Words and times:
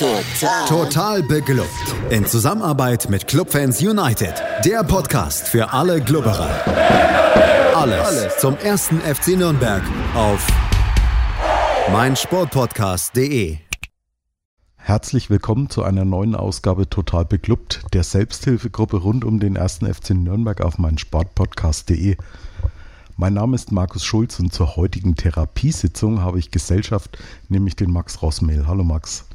Total. 0.00 0.66
Total 0.66 1.22
beglückt. 1.22 1.68
In 2.08 2.24
Zusammenarbeit 2.24 3.10
mit 3.10 3.26
Clubfans 3.26 3.82
United. 3.82 4.32
Der 4.64 4.82
Podcast 4.82 5.46
für 5.46 5.74
alle 5.74 6.00
Glubberer. 6.00 6.48
Alles, 7.76 8.06
Alles 8.06 8.38
zum 8.38 8.56
ersten 8.56 8.98
FC 9.02 9.36
Nürnberg 9.36 9.82
auf 10.14 10.46
meinsportpodcast.de. 11.92 13.58
Herzlich 14.76 15.28
willkommen 15.28 15.68
zu 15.68 15.82
einer 15.82 16.06
neuen 16.06 16.34
Ausgabe 16.34 16.88
Total 16.88 17.26
beglückt, 17.26 17.82
der 17.92 18.02
Selbsthilfegruppe 18.02 18.96
rund 18.96 19.26
um 19.26 19.38
den 19.38 19.54
ersten 19.54 19.84
FC 19.92 20.12
Nürnberg 20.12 20.62
auf 20.62 20.78
meinsportpodcast.de. 20.78 22.16
Mein 23.18 23.34
Name 23.34 23.54
ist 23.54 23.70
Markus 23.70 24.02
Schulz 24.02 24.40
und 24.40 24.50
zur 24.50 24.76
heutigen 24.76 25.14
Therapiesitzung 25.14 26.22
habe 26.22 26.38
ich 26.38 26.50
Gesellschaft, 26.50 27.18
nämlich 27.50 27.76
den 27.76 27.90
Max 27.90 28.22
Rossmehl. 28.22 28.66
Hallo 28.66 28.82
Max. 28.82 29.26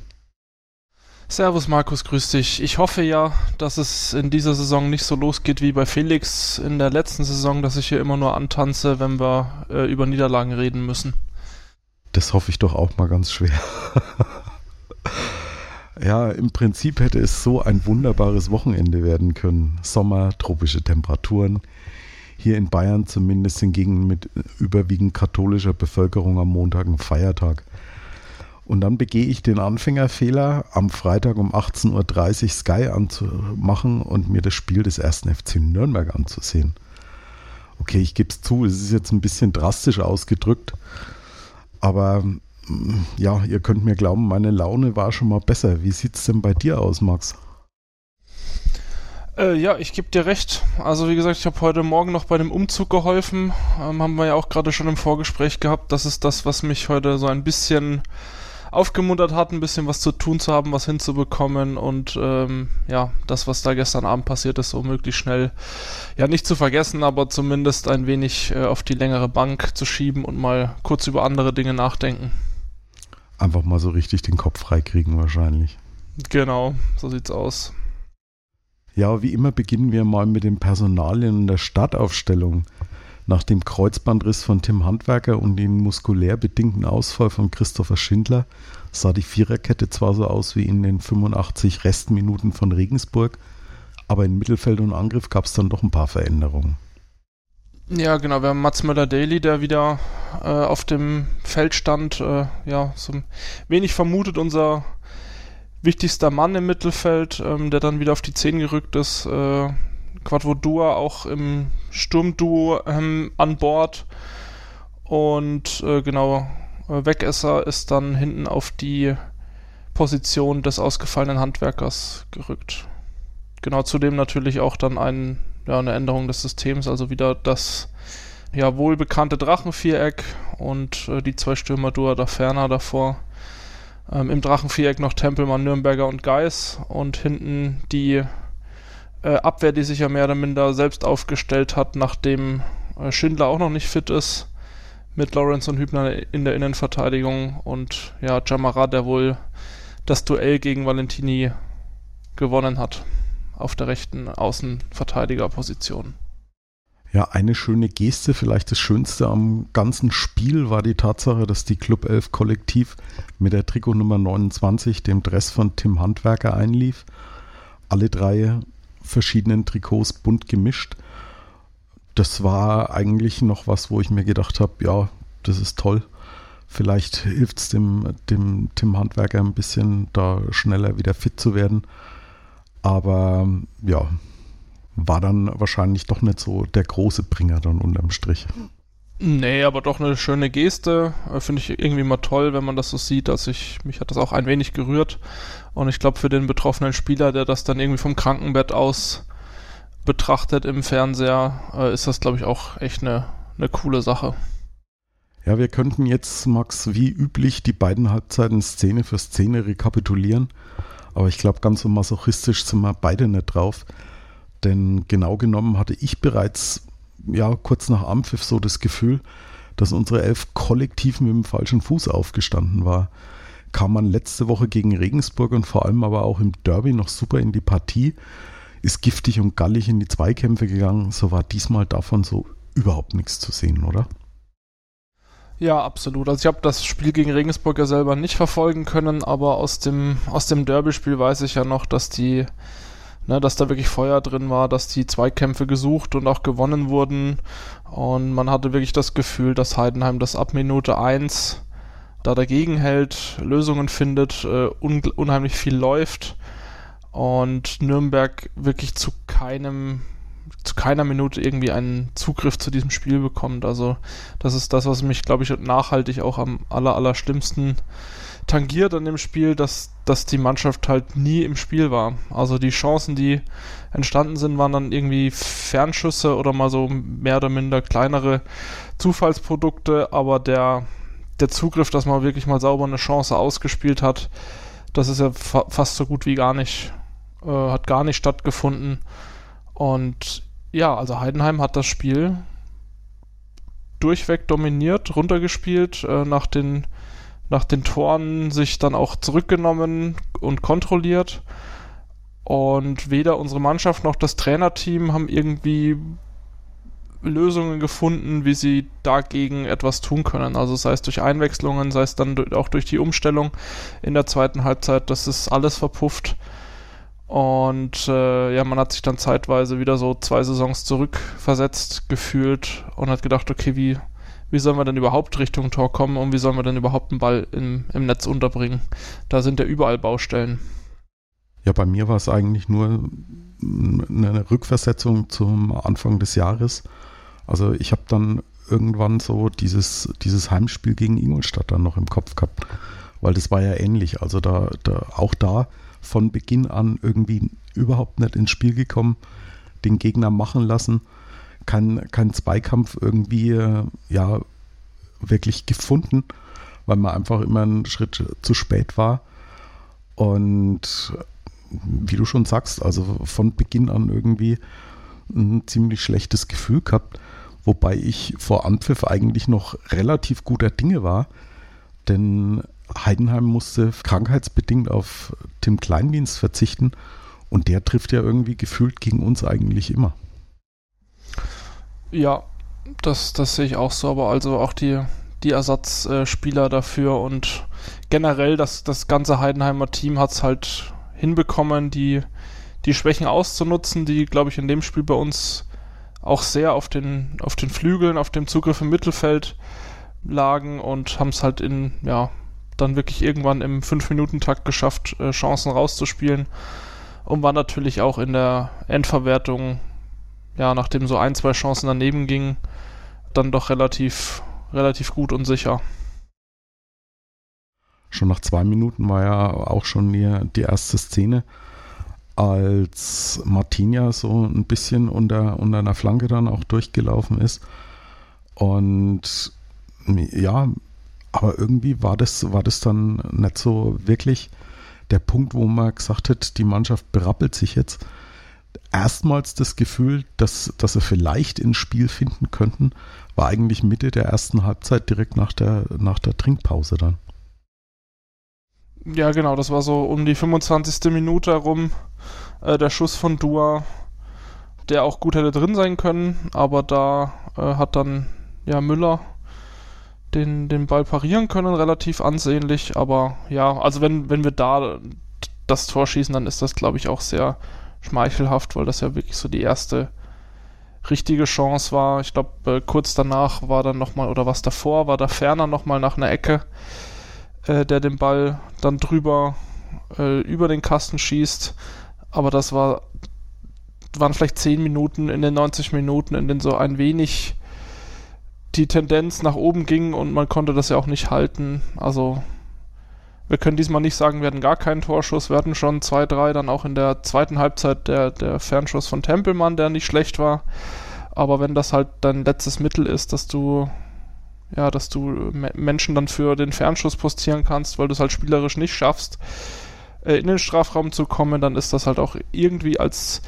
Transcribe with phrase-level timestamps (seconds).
[1.28, 2.62] Servus Markus, grüß dich.
[2.62, 6.78] Ich hoffe ja, dass es in dieser Saison nicht so losgeht wie bei Felix in
[6.78, 10.86] der letzten Saison, dass ich hier immer nur antanze, wenn wir äh, über Niederlagen reden
[10.86, 11.14] müssen.
[12.12, 13.60] Das hoffe ich doch auch mal ganz schwer.
[16.02, 19.80] ja, im Prinzip hätte es so ein wunderbares Wochenende werden können.
[19.82, 21.60] Sommer, tropische Temperaturen.
[22.38, 24.30] Hier in Bayern zumindest hingegen mit
[24.60, 27.64] überwiegend katholischer Bevölkerung am Montag ein Feiertag.
[28.66, 34.42] Und dann begehe ich den Anfängerfehler, am Freitag um 18.30 Uhr Sky anzumachen und mir
[34.42, 36.74] das Spiel des ersten FC Nürnberg anzusehen.
[37.80, 40.74] Okay, ich gebe es zu, es ist jetzt ein bisschen drastisch ausgedrückt,
[41.80, 45.84] aber mm, ja, ihr könnt mir glauben, meine Laune war schon mal besser.
[45.84, 47.36] Wie sieht es denn bei dir aus, Max?
[49.38, 50.64] Äh, ja, ich gebe dir recht.
[50.80, 53.52] Also wie gesagt, ich habe heute Morgen noch bei dem Umzug geholfen.
[53.80, 55.92] Ähm, haben wir ja auch gerade schon im Vorgespräch gehabt.
[55.92, 58.02] Das ist das, was mich heute so ein bisschen
[58.76, 63.48] aufgemuntert hat, ein bisschen was zu tun zu haben, was hinzubekommen und ähm, ja, das,
[63.48, 65.52] was da gestern Abend passiert ist, so möglichst schnell,
[66.18, 70.26] ja, nicht zu vergessen, aber zumindest ein wenig äh, auf die längere Bank zu schieben
[70.26, 72.32] und mal kurz über andere Dinge nachdenken.
[73.38, 75.78] Einfach mal so richtig den Kopf freikriegen wahrscheinlich.
[76.30, 77.74] Genau, so sieht's aus.
[78.96, 82.66] Ja, wie immer beginnen wir mal mit den Personalien und der Startaufstellung.
[83.28, 88.46] Nach dem Kreuzbandriss von Tim Handwerker und dem muskulär bedingten Ausfall von Christopher Schindler
[88.92, 93.40] sah die Viererkette zwar so aus wie in den 85 Restminuten von Regensburg,
[94.08, 96.78] aber in Mittelfeld und Angriff gab es dann doch ein paar Veränderungen.
[97.90, 98.42] Ja, genau.
[98.42, 100.00] Wir haben Mats Möller-Daly, der wieder
[100.44, 102.20] äh, auf dem Feld stand.
[102.20, 103.14] Äh, ja, so
[103.68, 104.84] wenig vermutet unser
[105.82, 109.28] wichtigster Mann im Mittelfeld, ähm, der dann wieder auf die Zehn gerückt ist.
[109.28, 109.70] Äh,
[110.24, 114.06] Quadvodua auch im Sturmduo ähm, an Bord.
[115.04, 116.48] Und äh, genau,
[116.90, 119.16] äh, Wegesser ist dann hinten auf die
[119.94, 122.88] Position des ausgefallenen Handwerkers gerückt.
[123.62, 127.90] Genau, zudem natürlich auch dann ein, ja, eine Änderung des Systems, also wieder das
[128.54, 130.24] ja wohlbekannte Drachenviereck
[130.58, 133.18] und äh, die zwei Stürmer Dua da Ferner davor.
[134.12, 138.24] Ähm, Im Drachenviereck noch Tempelmann, Nürnberger und Geis und hinten die
[139.26, 142.62] äh, Abwehr, die sich ja mehr oder minder selbst aufgestellt hat, nachdem
[143.00, 144.48] äh, Schindler auch noch nicht fit ist,
[145.16, 149.38] mit Lawrence und Hübner in der Innenverteidigung und ja, Jamara, der wohl
[150.06, 151.52] das Duell gegen Valentini
[152.36, 153.04] gewonnen hat
[153.58, 156.14] auf der rechten Außenverteidigerposition.
[157.12, 161.78] Ja, eine schöne Geste, vielleicht das Schönste am ganzen Spiel war die Tatsache, dass die
[161.78, 162.98] Club 11 Kollektiv
[163.40, 167.06] mit der Trikotnummer 29, dem Dress von Tim Handwerker, einlief.
[167.88, 168.60] Alle drei
[169.06, 170.96] verschiedenen Trikots bunt gemischt.
[172.16, 175.10] Das war eigentlich noch was, wo ich mir gedacht habe, ja,
[175.44, 176.04] das ist toll.
[176.68, 181.84] Vielleicht hilft es dem, dem Tim Handwerker ein bisschen, da schneller wieder fit zu werden.
[182.82, 183.48] Aber
[183.82, 184.10] ja,
[184.96, 188.48] war dann wahrscheinlich doch nicht so der große Bringer dann unterm Strich.
[189.20, 191.14] Nee, aber doch eine schöne Geste.
[191.34, 193.28] Äh, finde ich irgendwie mal toll, wenn man das so sieht.
[193.28, 195.20] dass ich, mich hat das auch ein wenig gerührt.
[195.76, 199.26] Und ich glaube, für den betroffenen Spieler, der das dann irgendwie vom Krankenbett aus
[200.06, 203.26] betrachtet im Fernseher, äh, ist das, glaube ich, auch echt eine,
[203.58, 204.34] eine coole Sache.
[205.46, 210.48] Ja, wir könnten jetzt, Max, wie üblich die beiden Halbzeiten Szene für Szene rekapitulieren.
[211.14, 213.86] Aber ich glaube, ganz so masochistisch sind wir beide nicht drauf.
[214.64, 216.88] Denn genau genommen hatte ich bereits
[217.28, 219.20] ja, kurz nach Ampfiff so das Gefühl,
[219.76, 223.10] dass unsere Elf kollektiv mit dem falschen Fuß aufgestanden war.
[223.72, 227.40] Kam man letzte Woche gegen Regensburg und vor allem aber auch im Derby noch super
[227.40, 228.16] in die Partie,
[228.82, 232.46] ist giftig und gallig in die Zweikämpfe gegangen, so war diesmal davon so
[232.76, 234.08] überhaupt nichts zu sehen, oder?
[235.58, 236.28] Ja, absolut.
[236.28, 240.18] Also ich habe das Spiel gegen Regensburg ja selber nicht verfolgen können, aber aus dem,
[240.30, 242.46] aus dem Derby-Spiel weiß ich ja noch, dass die
[243.28, 247.40] ne, dass da wirklich Feuer drin war, dass die Zweikämpfe gesucht und auch gewonnen wurden.
[247.90, 251.65] Und man hatte wirklich das Gefühl, dass Heidenheim das ab Minute 1
[252.26, 256.36] da dagegen hält, Lösungen findet, äh, un unheimlich viel läuft
[257.12, 260.02] und Nürnberg wirklich zu keinem
[260.64, 263.66] zu keiner Minute irgendwie einen Zugriff zu diesem Spiel bekommt.
[263.66, 263.98] Also
[264.40, 267.76] das ist das, was mich, glaube ich, nachhaltig auch am aller, aller schlimmsten
[268.48, 272.14] tangiert an dem Spiel, dass, dass die Mannschaft halt nie im Spiel war.
[272.30, 273.42] Also die Chancen, die
[273.92, 278.42] entstanden sind, waren dann irgendwie Fernschüsse oder mal so mehr oder minder kleinere
[278.98, 280.86] Zufallsprodukte, aber der,
[281.40, 284.30] der Zugriff, dass man wirklich mal sauber eine Chance ausgespielt hat,
[284.94, 286.94] das ist ja fa fast so gut wie gar nicht,
[287.44, 289.00] äh, hat gar nicht stattgefunden.
[289.74, 292.38] Und ja, also Heidenheim hat das Spiel
[294.00, 296.88] durchweg dominiert, runtergespielt, äh, nach den
[297.50, 301.44] nach den Toren sich dann auch zurückgenommen und kontrolliert.
[302.44, 305.98] Und weder unsere Mannschaft noch das Trainerteam haben irgendwie
[307.30, 310.56] Lösungen gefunden, wie sie dagegen etwas tun können.
[310.56, 313.52] Also sei es durch Einwechslungen, sei es dann auch durch die Umstellung
[314.02, 316.38] in der zweiten Halbzeit, das ist alles verpufft.
[317.28, 323.10] Und äh, ja, man hat sich dann zeitweise wieder so zwei Saisons zurückversetzt gefühlt und
[323.10, 323.98] hat gedacht, okay, wie,
[324.52, 327.20] wie sollen wir denn überhaupt Richtung Tor kommen und wie sollen wir denn überhaupt einen
[327.20, 328.82] Ball im, im Netz unterbringen?
[329.28, 330.60] Da sind ja überall Baustellen.
[331.64, 333.10] Ja, bei mir war es eigentlich nur
[333.60, 336.84] eine Rückversetzung zum Anfang des Jahres.
[337.48, 342.36] Also ich habe dann irgendwann so dieses, dieses Heimspiel gegen Ingolstadt dann noch im Kopf
[342.36, 342.66] gehabt,
[343.22, 344.22] weil das war ja ähnlich.
[344.22, 345.68] Also da, da auch da
[346.02, 349.18] von Beginn an irgendwie überhaupt nicht ins Spiel gekommen,
[349.84, 351.02] den Gegner machen lassen
[351.66, 353.60] kein, kein Zweikampf irgendwie
[354.10, 354.40] ja
[355.20, 356.24] wirklich gefunden,
[356.86, 359.22] weil man einfach immer einen Schritt zu spät war.
[360.16, 361.14] Und
[361.72, 364.58] wie du schon sagst, also von Beginn an irgendwie
[365.34, 367.20] ein ziemlich schlechtes Gefühl gehabt,
[367.64, 371.28] wobei ich vor Anpfiff eigentlich noch relativ guter Dinge war,
[372.08, 372.64] denn
[372.94, 376.92] Heidenheim musste krankheitsbedingt auf Tim Kleindienst verzichten
[377.50, 380.14] und der trifft ja irgendwie gefühlt gegen uns eigentlich immer.
[382.12, 382.44] Ja,
[383.02, 385.02] das, das sehe ich auch so, aber also auch die,
[385.44, 387.66] die Ersatzspieler dafür und
[388.10, 392.22] generell das, das ganze Heidenheimer Team hat es halt hinbekommen, die,
[392.86, 395.68] die Schwächen auszunutzen, die, glaube ich, in dem Spiel bei uns
[396.22, 399.56] auch sehr auf den, auf den Flügeln, auf dem Zugriff im Mittelfeld
[400.24, 402.32] lagen und haben es halt in, ja,
[402.78, 406.48] dann wirklich irgendwann im 5-Minuten-Takt geschafft, äh, Chancen rauszuspielen
[407.24, 409.80] und war natürlich auch in der Endverwertung
[410.58, 412.58] ja, nachdem so ein, zwei Chancen daneben gingen,
[413.34, 414.42] dann doch relativ,
[414.74, 415.82] relativ gut und sicher.
[418.10, 421.44] Schon nach zwei Minuten war ja auch schon die, die erste Szene,
[422.36, 427.62] als Martinia so ein bisschen unter, unter einer Flanke dann auch durchgelaufen ist.
[428.54, 429.54] Und
[430.08, 430.70] ja,
[431.32, 434.50] aber irgendwie war das, war das dann nicht so wirklich
[435.12, 438.06] der Punkt, wo man gesagt hat, die Mannschaft berappelt sich jetzt
[438.92, 442.92] erstmals das Gefühl, dass, dass sie vielleicht ins Spiel finden könnten,
[443.36, 447.18] war eigentlich Mitte der ersten Halbzeit direkt nach der, nach der Trinkpause dann.
[449.06, 451.12] Ja, genau, das war so um die 25.
[451.12, 451.92] Minute herum.
[452.62, 453.84] Äh, der Schuss von Dua,
[454.90, 458.28] der auch gut hätte drin sein können, aber da äh, hat dann
[458.66, 459.20] ja Müller
[460.34, 462.98] den, den Ball parieren können, relativ ansehnlich.
[462.98, 465.00] Aber ja, also wenn, wenn wir da
[465.68, 467.58] das Tor schießen, dann ist das, glaube ich, auch sehr
[468.02, 470.10] schmeichelhaft, weil das ja wirklich so die erste
[471.10, 472.22] richtige Chance war.
[472.22, 476.00] Ich glaube, äh, kurz danach war dann nochmal, oder was davor, war da Ferner nochmal
[476.00, 476.66] nach einer Ecke,
[477.68, 479.56] äh, der den Ball dann drüber
[480.18, 481.76] äh, über den Kasten schießt.
[482.32, 483.02] Aber das war,
[484.18, 487.56] waren vielleicht 10 Minuten in den 90 Minuten, in denen so ein wenig
[488.76, 491.82] die Tendenz nach oben ging und man konnte das ja auch nicht halten.
[491.96, 492.44] Also
[493.48, 495.50] wir können diesmal nicht sagen, wir hatten gar keinen Torschuss.
[495.50, 499.22] Wir hatten schon zwei, drei, dann auch in der zweiten Halbzeit der, der Fernschuss von
[499.22, 500.64] Tempelmann, der nicht schlecht war.
[501.32, 503.90] Aber wenn das halt dein letztes Mittel ist, dass du,
[504.76, 508.78] ja, dass du Menschen dann für den Fernschuss postieren kannst, weil du es halt spielerisch
[508.78, 509.38] nicht schaffst,
[510.24, 513.42] äh, in den Strafraum zu kommen, dann ist das halt auch irgendwie als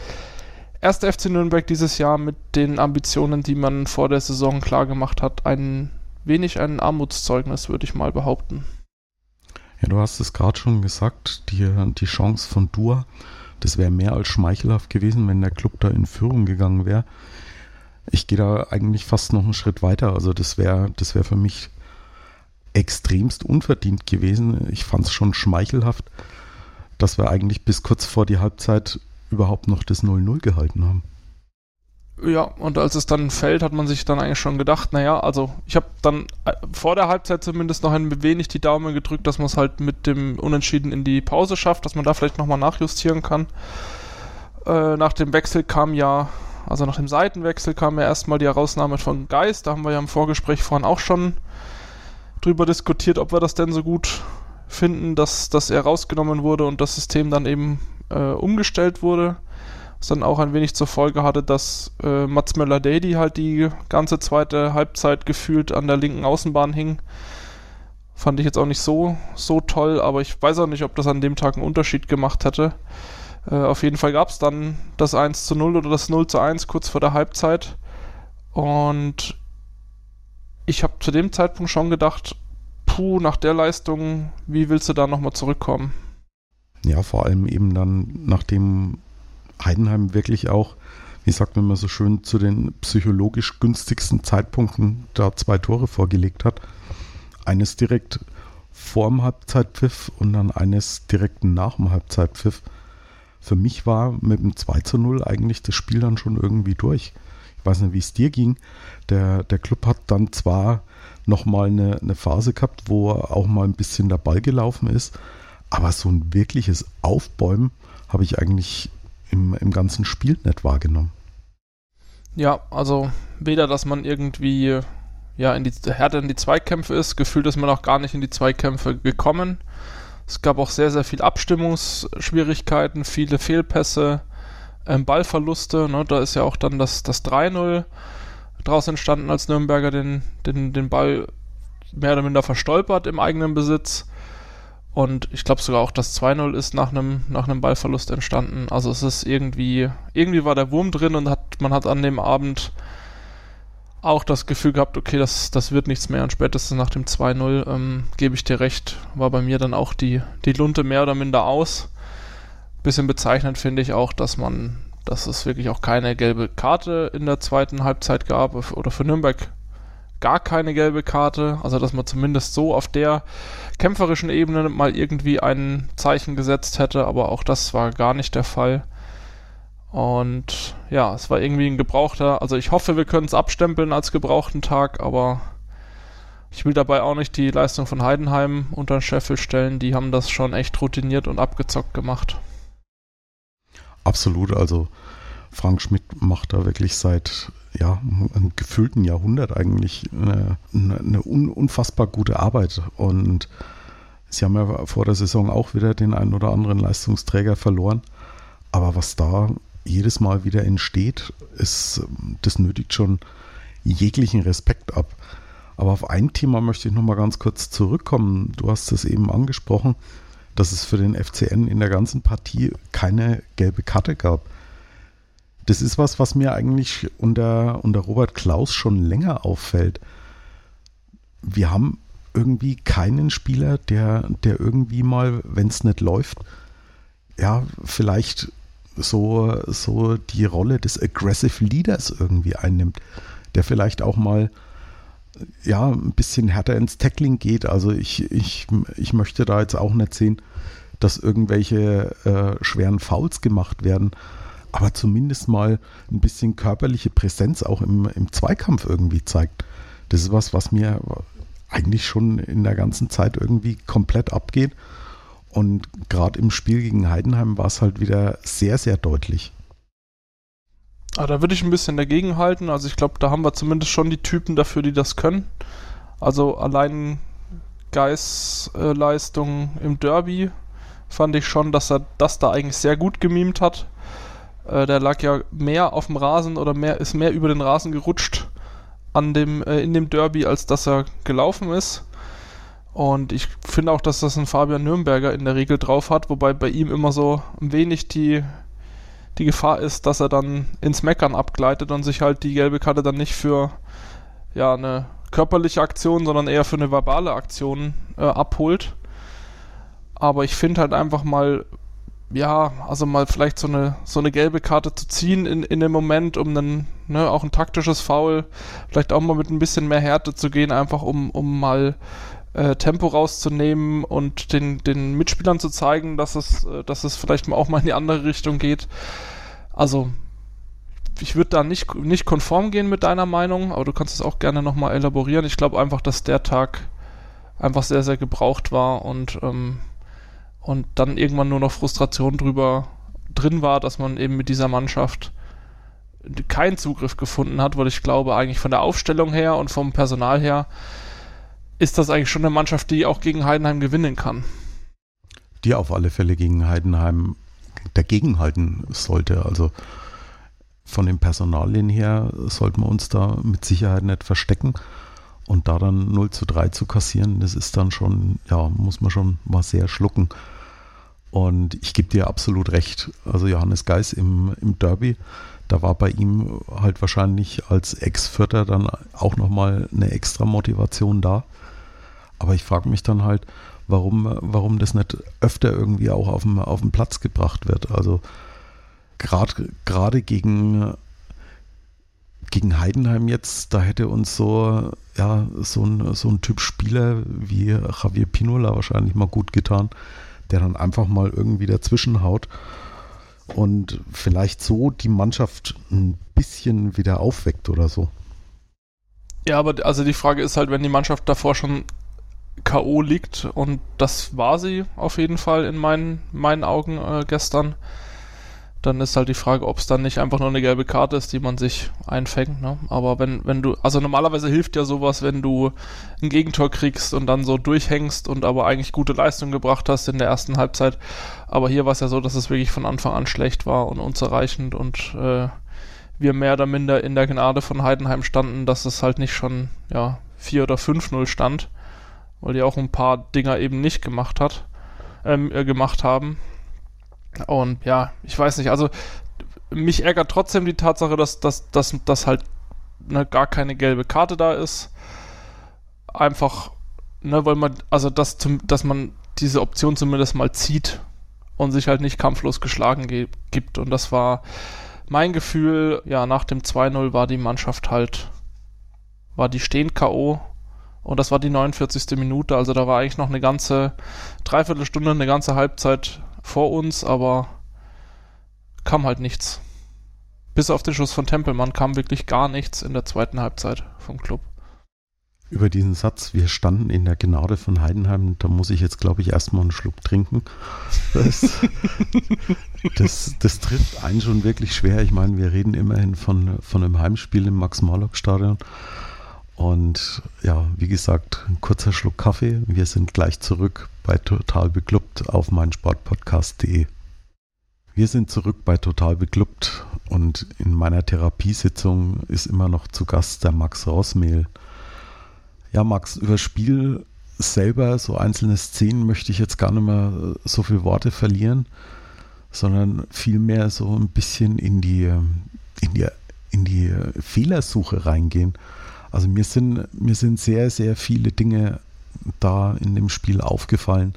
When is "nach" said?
44.98-45.14, 46.86-46.98, 83.20-83.38, 101.44-101.76, 146.74-146.90, 147.30-147.48, 156.78-156.90, 466.26-466.44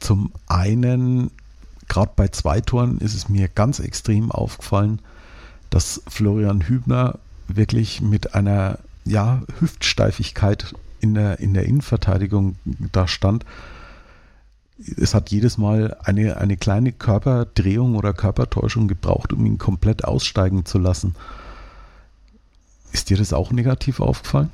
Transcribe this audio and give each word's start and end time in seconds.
Zum 0.00 0.32
einen, 0.46 1.30
gerade 1.86 2.12
bei 2.16 2.28
zwei 2.28 2.62
Toren 2.62 2.96
ist 2.96 3.12
es 3.12 3.28
mir 3.28 3.46
ganz 3.46 3.80
extrem 3.80 4.32
aufgefallen, 4.32 5.00
dass 5.68 6.00
Florian 6.08 6.62
Hübner 6.62 7.18
wirklich 7.46 8.00
mit 8.00 8.34
einer 8.34 8.78
ja, 9.04 9.42
Hüftsteifigkeit 9.60 10.74
in 11.00 11.12
der, 11.12 11.40
in 11.40 11.52
der 11.52 11.66
Innenverteidigung 11.66 12.56
da 12.90 13.06
stand. 13.06 13.44
Es 14.96 15.12
hat 15.12 15.30
jedes 15.30 15.58
Mal 15.58 15.94
eine, 16.02 16.38
eine 16.38 16.56
kleine 16.56 16.92
Körperdrehung 16.92 17.96
oder 17.96 18.14
Körpertäuschung 18.14 18.88
gebraucht, 18.88 19.34
um 19.34 19.44
ihn 19.44 19.58
komplett 19.58 20.06
aussteigen 20.06 20.64
zu 20.64 20.78
lassen. 20.78 21.14
Ist 22.94 23.10
dir 23.10 23.16
das 23.16 23.32
auch 23.32 23.50
negativ 23.50 23.98
aufgefallen? 23.98 24.50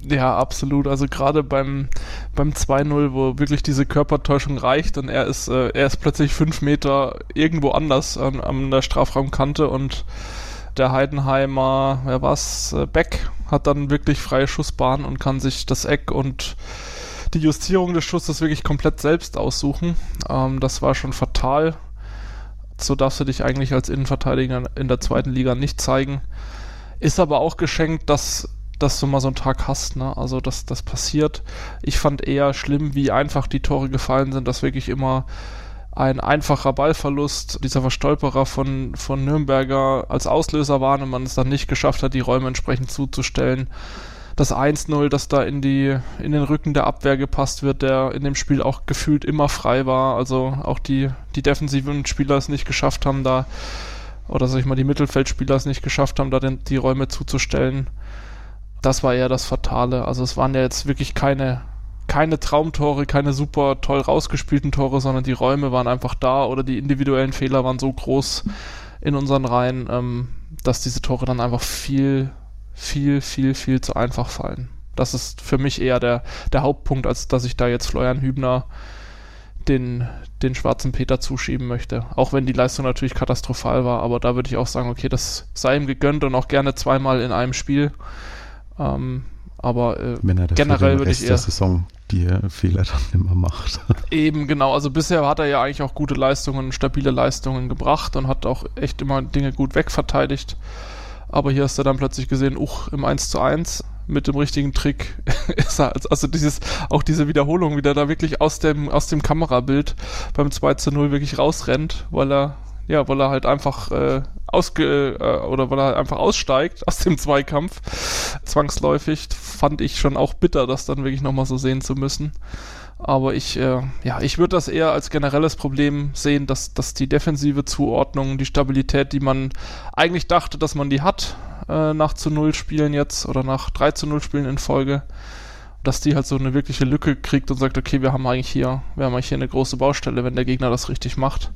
Ja, 0.00 0.38
absolut. 0.38 0.86
Also 0.86 1.04
gerade 1.06 1.42
beim, 1.42 1.90
beim 2.34 2.52
2-0, 2.52 3.12
wo 3.12 3.38
wirklich 3.38 3.62
diese 3.62 3.84
Körpertäuschung 3.84 4.56
reicht 4.56 4.96
und 4.96 5.10
er 5.10 5.26
ist, 5.26 5.48
äh, 5.48 5.68
er 5.68 5.84
ist 5.84 5.98
plötzlich 5.98 6.32
fünf 6.32 6.62
Meter 6.62 7.18
irgendwo 7.34 7.72
anders 7.72 8.16
an, 8.16 8.40
an 8.40 8.70
der 8.70 8.80
Strafraumkante 8.80 9.68
und 9.68 10.06
der 10.78 10.92
Heidenheimer, 10.92 12.00
wer 12.06 12.22
war's, 12.22 12.72
äh, 12.72 12.86
Beck 12.86 13.28
hat 13.50 13.66
dann 13.66 13.90
wirklich 13.90 14.18
freie 14.18 14.48
Schussbahn 14.48 15.04
und 15.04 15.20
kann 15.20 15.38
sich 15.38 15.66
das 15.66 15.84
Eck 15.84 16.10
und 16.10 16.56
die 17.34 17.40
Justierung 17.40 17.92
des 17.92 18.04
Schusses 18.04 18.40
wirklich 18.40 18.64
komplett 18.64 18.98
selbst 18.98 19.36
aussuchen. 19.36 19.94
Ähm, 20.30 20.58
das 20.58 20.80
war 20.80 20.94
schon 20.94 21.12
fatal. 21.12 21.74
So 22.78 22.94
darfst 22.94 23.20
du 23.20 23.24
dich 23.24 23.44
eigentlich 23.44 23.74
als 23.74 23.90
Innenverteidiger 23.90 24.62
in 24.74 24.88
der 24.88 25.00
zweiten 25.00 25.32
Liga 25.32 25.54
nicht 25.54 25.82
zeigen. 25.82 26.22
Ist 27.04 27.20
aber 27.20 27.40
auch 27.40 27.58
geschenkt, 27.58 28.08
dass, 28.08 28.48
dass 28.78 28.98
du 28.98 29.06
mal 29.06 29.20
so 29.20 29.28
einen 29.28 29.34
Tag 29.34 29.68
hast, 29.68 29.94
ne? 29.94 30.16
Also, 30.16 30.40
dass 30.40 30.64
das 30.64 30.82
passiert. 30.82 31.42
Ich 31.82 31.98
fand 31.98 32.26
eher 32.26 32.54
schlimm, 32.54 32.94
wie 32.94 33.10
einfach 33.10 33.46
die 33.46 33.60
Tore 33.60 33.90
gefallen 33.90 34.32
sind, 34.32 34.48
dass 34.48 34.62
wirklich 34.62 34.88
immer 34.88 35.26
ein 35.92 36.18
einfacher 36.18 36.72
Ballverlust, 36.72 37.62
dieser 37.62 37.82
Verstolperer 37.82 38.46
von, 38.46 38.94
von 38.94 39.22
Nürnberger 39.22 40.06
als 40.08 40.26
Auslöser 40.26 40.80
war 40.80 40.98
und 40.98 41.10
man 41.10 41.24
es 41.24 41.34
dann 41.34 41.50
nicht 41.50 41.68
geschafft 41.68 42.02
hat, 42.02 42.14
die 42.14 42.20
Räume 42.20 42.48
entsprechend 42.48 42.90
zuzustellen. 42.90 43.68
Das 44.34 44.50
1-0, 44.50 45.10
das 45.10 45.28
da 45.28 45.42
in 45.42 45.60
die, 45.60 45.98
in 46.20 46.32
den 46.32 46.44
Rücken 46.44 46.72
der 46.72 46.86
Abwehr 46.86 47.18
gepasst 47.18 47.62
wird, 47.62 47.82
der 47.82 48.12
in 48.14 48.24
dem 48.24 48.34
Spiel 48.34 48.62
auch 48.62 48.86
gefühlt 48.86 49.26
immer 49.26 49.50
frei 49.50 49.84
war. 49.84 50.16
Also 50.16 50.56
auch 50.62 50.78
die, 50.78 51.10
die 51.34 51.42
defensiven 51.42 52.06
Spieler 52.06 52.38
es 52.38 52.48
nicht 52.48 52.64
geschafft 52.64 53.04
haben, 53.04 53.24
da 53.24 53.44
oder 54.28 54.46
sag 54.46 54.60
ich 54.60 54.66
mal, 54.66 54.74
die 54.74 54.84
Mittelfeldspieler 54.84 55.54
es 55.54 55.66
nicht 55.66 55.82
geschafft 55.82 56.18
haben, 56.18 56.30
da 56.30 56.40
den, 56.40 56.62
die 56.64 56.76
Räume 56.76 57.08
zuzustellen. 57.08 57.88
Das 58.82 59.02
war 59.02 59.14
eher 59.14 59.28
das 59.28 59.44
Fatale. 59.44 60.06
Also 60.06 60.22
es 60.22 60.36
waren 60.36 60.54
ja 60.54 60.60
jetzt 60.60 60.86
wirklich 60.86 61.14
keine, 61.14 61.62
keine 62.06 62.40
Traumtore, 62.40 63.06
keine 63.06 63.32
super 63.32 63.80
toll 63.80 64.00
rausgespielten 64.00 64.72
Tore, 64.72 65.00
sondern 65.00 65.24
die 65.24 65.32
Räume 65.32 65.72
waren 65.72 65.88
einfach 65.88 66.14
da 66.14 66.44
oder 66.44 66.62
die 66.62 66.78
individuellen 66.78 67.32
Fehler 67.32 67.64
waren 67.64 67.78
so 67.78 67.92
groß 67.92 68.44
in 69.00 69.14
unseren 69.14 69.44
Reihen, 69.44 69.88
ähm, 69.90 70.28
dass 70.62 70.82
diese 70.82 71.02
Tore 71.02 71.26
dann 71.26 71.40
einfach 71.40 71.60
viel, 71.60 72.30
viel, 72.72 73.20
viel, 73.20 73.54
viel 73.54 73.80
zu 73.80 73.94
einfach 73.94 74.28
fallen. 74.28 74.70
Das 74.96 75.12
ist 75.12 75.40
für 75.40 75.58
mich 75.58 75.80
eher 75.80 76.00
der, 76.00 76.22
der 76.52 76.62
Hauptpunkt, 76.62 77.06
als 77.06 77.28
dass 77.28 77.44
ich 77.44 77.56
da 77.56 77.68
jetzt 77.68 77.86
Florian 77.86 78.20
Hübner 78.20 78.66
den, 79.68 80.08
den 80.42 80.54
schwarzen 80.54 80.92
Peter 80.92 81.20
zuschieben 81.20 81.66
möchte. 81.66 82.06
Auch 82.16 82.32
wenn 82.32 82.46
die 82.46 82.52
Leistung 82.52 82.84
natürlich 82.84 83.14
katastrophal 83.14 83.84
war, 83.84 84.02
aber 84.02 84.20
da 84.20 84.34
würde 84.34 84.48
ich 84.48 84.56
auch 84.56 84.66
sagen, 84.66 84.88
okay, 84.88 85.08
das 85.08 85.48
sei 85.54 85.76
ihm 85.76 85.86
gegönnt 85.86 86.24
und 86.24 86.34
auch 86.34 86.48
gerne 86.48 86.74
zweimal 86.74 87.20
in 87.20 87.32
einem 87.32 87.52
Spiel. 87.52 87.92
Ähm, 88.78 89.24
aber 89.58 89.98
äh, 89.98 90.18
generell 90.54 90.98
würde 90.98 91.10
ich 91.10 91.22
eher. 91.22 91.28
Der 91.28 91.38
Saison 91.38 91.86
die 92.10 92.28
Fehler 92.50 92.82
dann 92.82 93.20
immer 93.20 93.34
macht. 93.34 93.80
Eben, 94.10 94.46
genau. 94.46 94.74
Also 94.74 94.90
bisher 94.90 95.26
hat 95.26 95.38
er 95.38 95.46
ja 95.46 95.62
eigentlich 95.62 95.82
auch 95.82 95.94
gute 95.94 96.14
Leistungen, 96.14 96.70
stabile 96.72 97.10
Leistungen 97.10 97.68
gebracht 97.68 98.16
und 98.16 98.28
hat 98.28 98.44
auch 98.46 98.66
echt 98.76 99.00
immer 99.00 99.22
Dinge 99.22 99.52
gut 99.52 99.74
wegverteidigt. 99.74 100.56
Aber 101.28 101.50
hier 101.50 101.64
hast 101.64 101.78
du 101.78 101.82
dann 101.82 101.96
plötzlich 101.96 102.28
gesehen, 102.28 102.56
uch, 102.56 102.88
im 102.88 103.04
1 103.04 103.30
zu 103.30 103.40
1 103.40 103.84
mit 104.06 104.26
dem 104.26 104.36
richtigen 104.36 104.72
Trick 104.72 105.16
ist 105.56 105.80
er, 105.80 105.92
also 106.10 106.26
dieses, 106.26 106.60
auch 106.90 107.02
diese 107.02 107.28
Wiederholung, 107.28 107.76
wie 107.76 107.82
der 107.82 107.94
da 107.94 108.08
wirklich 108.08 108.40
aus 108.40 108.58
dem, 108.58 108.88
aus 108.88 109.06
dem 109.06 109.22
Kamerabild 109.22 109.94
beim 110.34 110.50
2 110.50 110.74
zu 110.74 110.90
0 110.90 111.10
wirklich 111.10 111.38
rausrennt, 111.38 112.06
weil 112.10 112.32
er, 112.32 112.56
ja, 112.86 113.08
weil 113.08 113.20
er 113.20 113.30
halt 113.30 113.46
einfach 113.46 113.90
äh, 113.90 114.22
ausge, 114.46 115.16
äh, 115.20 115.46
oder 115.46 115.70
weil 115.70 115.78
er 115.78 115.84
halt 115.86 115.96
einfach 115.96 116.18
aussteigt 116.18 116.86
aus 116.86 116.98
dem 116.98 117.18
Zweikampf, 117.18 117.80
zwangsläufig, 118.44 119.28
fand 119.30 119.80
ich 119.80 119.98
schon 119.98 120.16
auch 120.16 120.34
bitter, 120.34 120.66
das 120.66 120.86
dann 120.86 121.04
wirklich 121.04 121.22
nochmal 121.22 121.46
so 121.46 121.56
sehen 121.56 121.80
zu 121.80 121.94
müssen. 121.94 122.32
Aber 122.98 123.34
ich, 123.34 123.58
äh, 123.58 123.82
ja, 124.02 124.20
ich 124.20 124.38
würde 124.38 124.56
das 124.56 124.68
eher 124.68 124.92
als 124.92 125.10
generelles 125.10 125.56
Problem 125.56 126.10
sehen, 126.14 126.46
dass, 126.46 126.74
dass 126.74 126.94
die 126.94 127.08
defensive 127.08 127.64
Zuordnung, 127.64 128.38
die 128.38 128.46
Stabilität, 128.46 129.12
die 129.12 129.20
man 129.20 129.50
eigentlich 129.92 130.26
dachte, 130.28 130.58
dass 130.58 130.74
man 130.74 130.90
die 130.90 131.02
hat, 131.02 131.36
äh, 131.68 131.92
nach 131.92 132.14
zu 132.14 132.30
Null 132.30 132.54
Spielen 132.54 132.94
jetzt 132.94 133.26
oder 133.26 133.42
nach 133.42 133.70
3 133.70 133.92
zu 133.92 134.06
0 134.06 134.22
Spielen 134.22 134.46
in 134.46 134.58
Folge, 134.58 135.02
dass 135.82 136.00
die 136.00 136.14
halt 136.14 136.26
so 136.26 136.36
eine 136.36 136.54
wirkliche 136.54 136.84
Lücke 136.84 137.16
kriegt 137.16 137.50
und 137.50 137.58
sagt, 137.58 137.76
okay, 137.76 138.00
wir 138.00 138.12
haben 138.12 138.26
eigentlich 138.26 138.48
hier, 138.48 138.82
wir 138.96 139.06
haben 139.06 139.18
hier 139.18 139.36
eine 139.36 139.48
große 139.48 139.76
Baustelle, 139.76 140.24
wenn 140.24 140.36
der 140.36 140.44
Gegner 140.44 140.70
das 140.70 140.88
richtig 140.88 141.16
macht. 141.16 141.52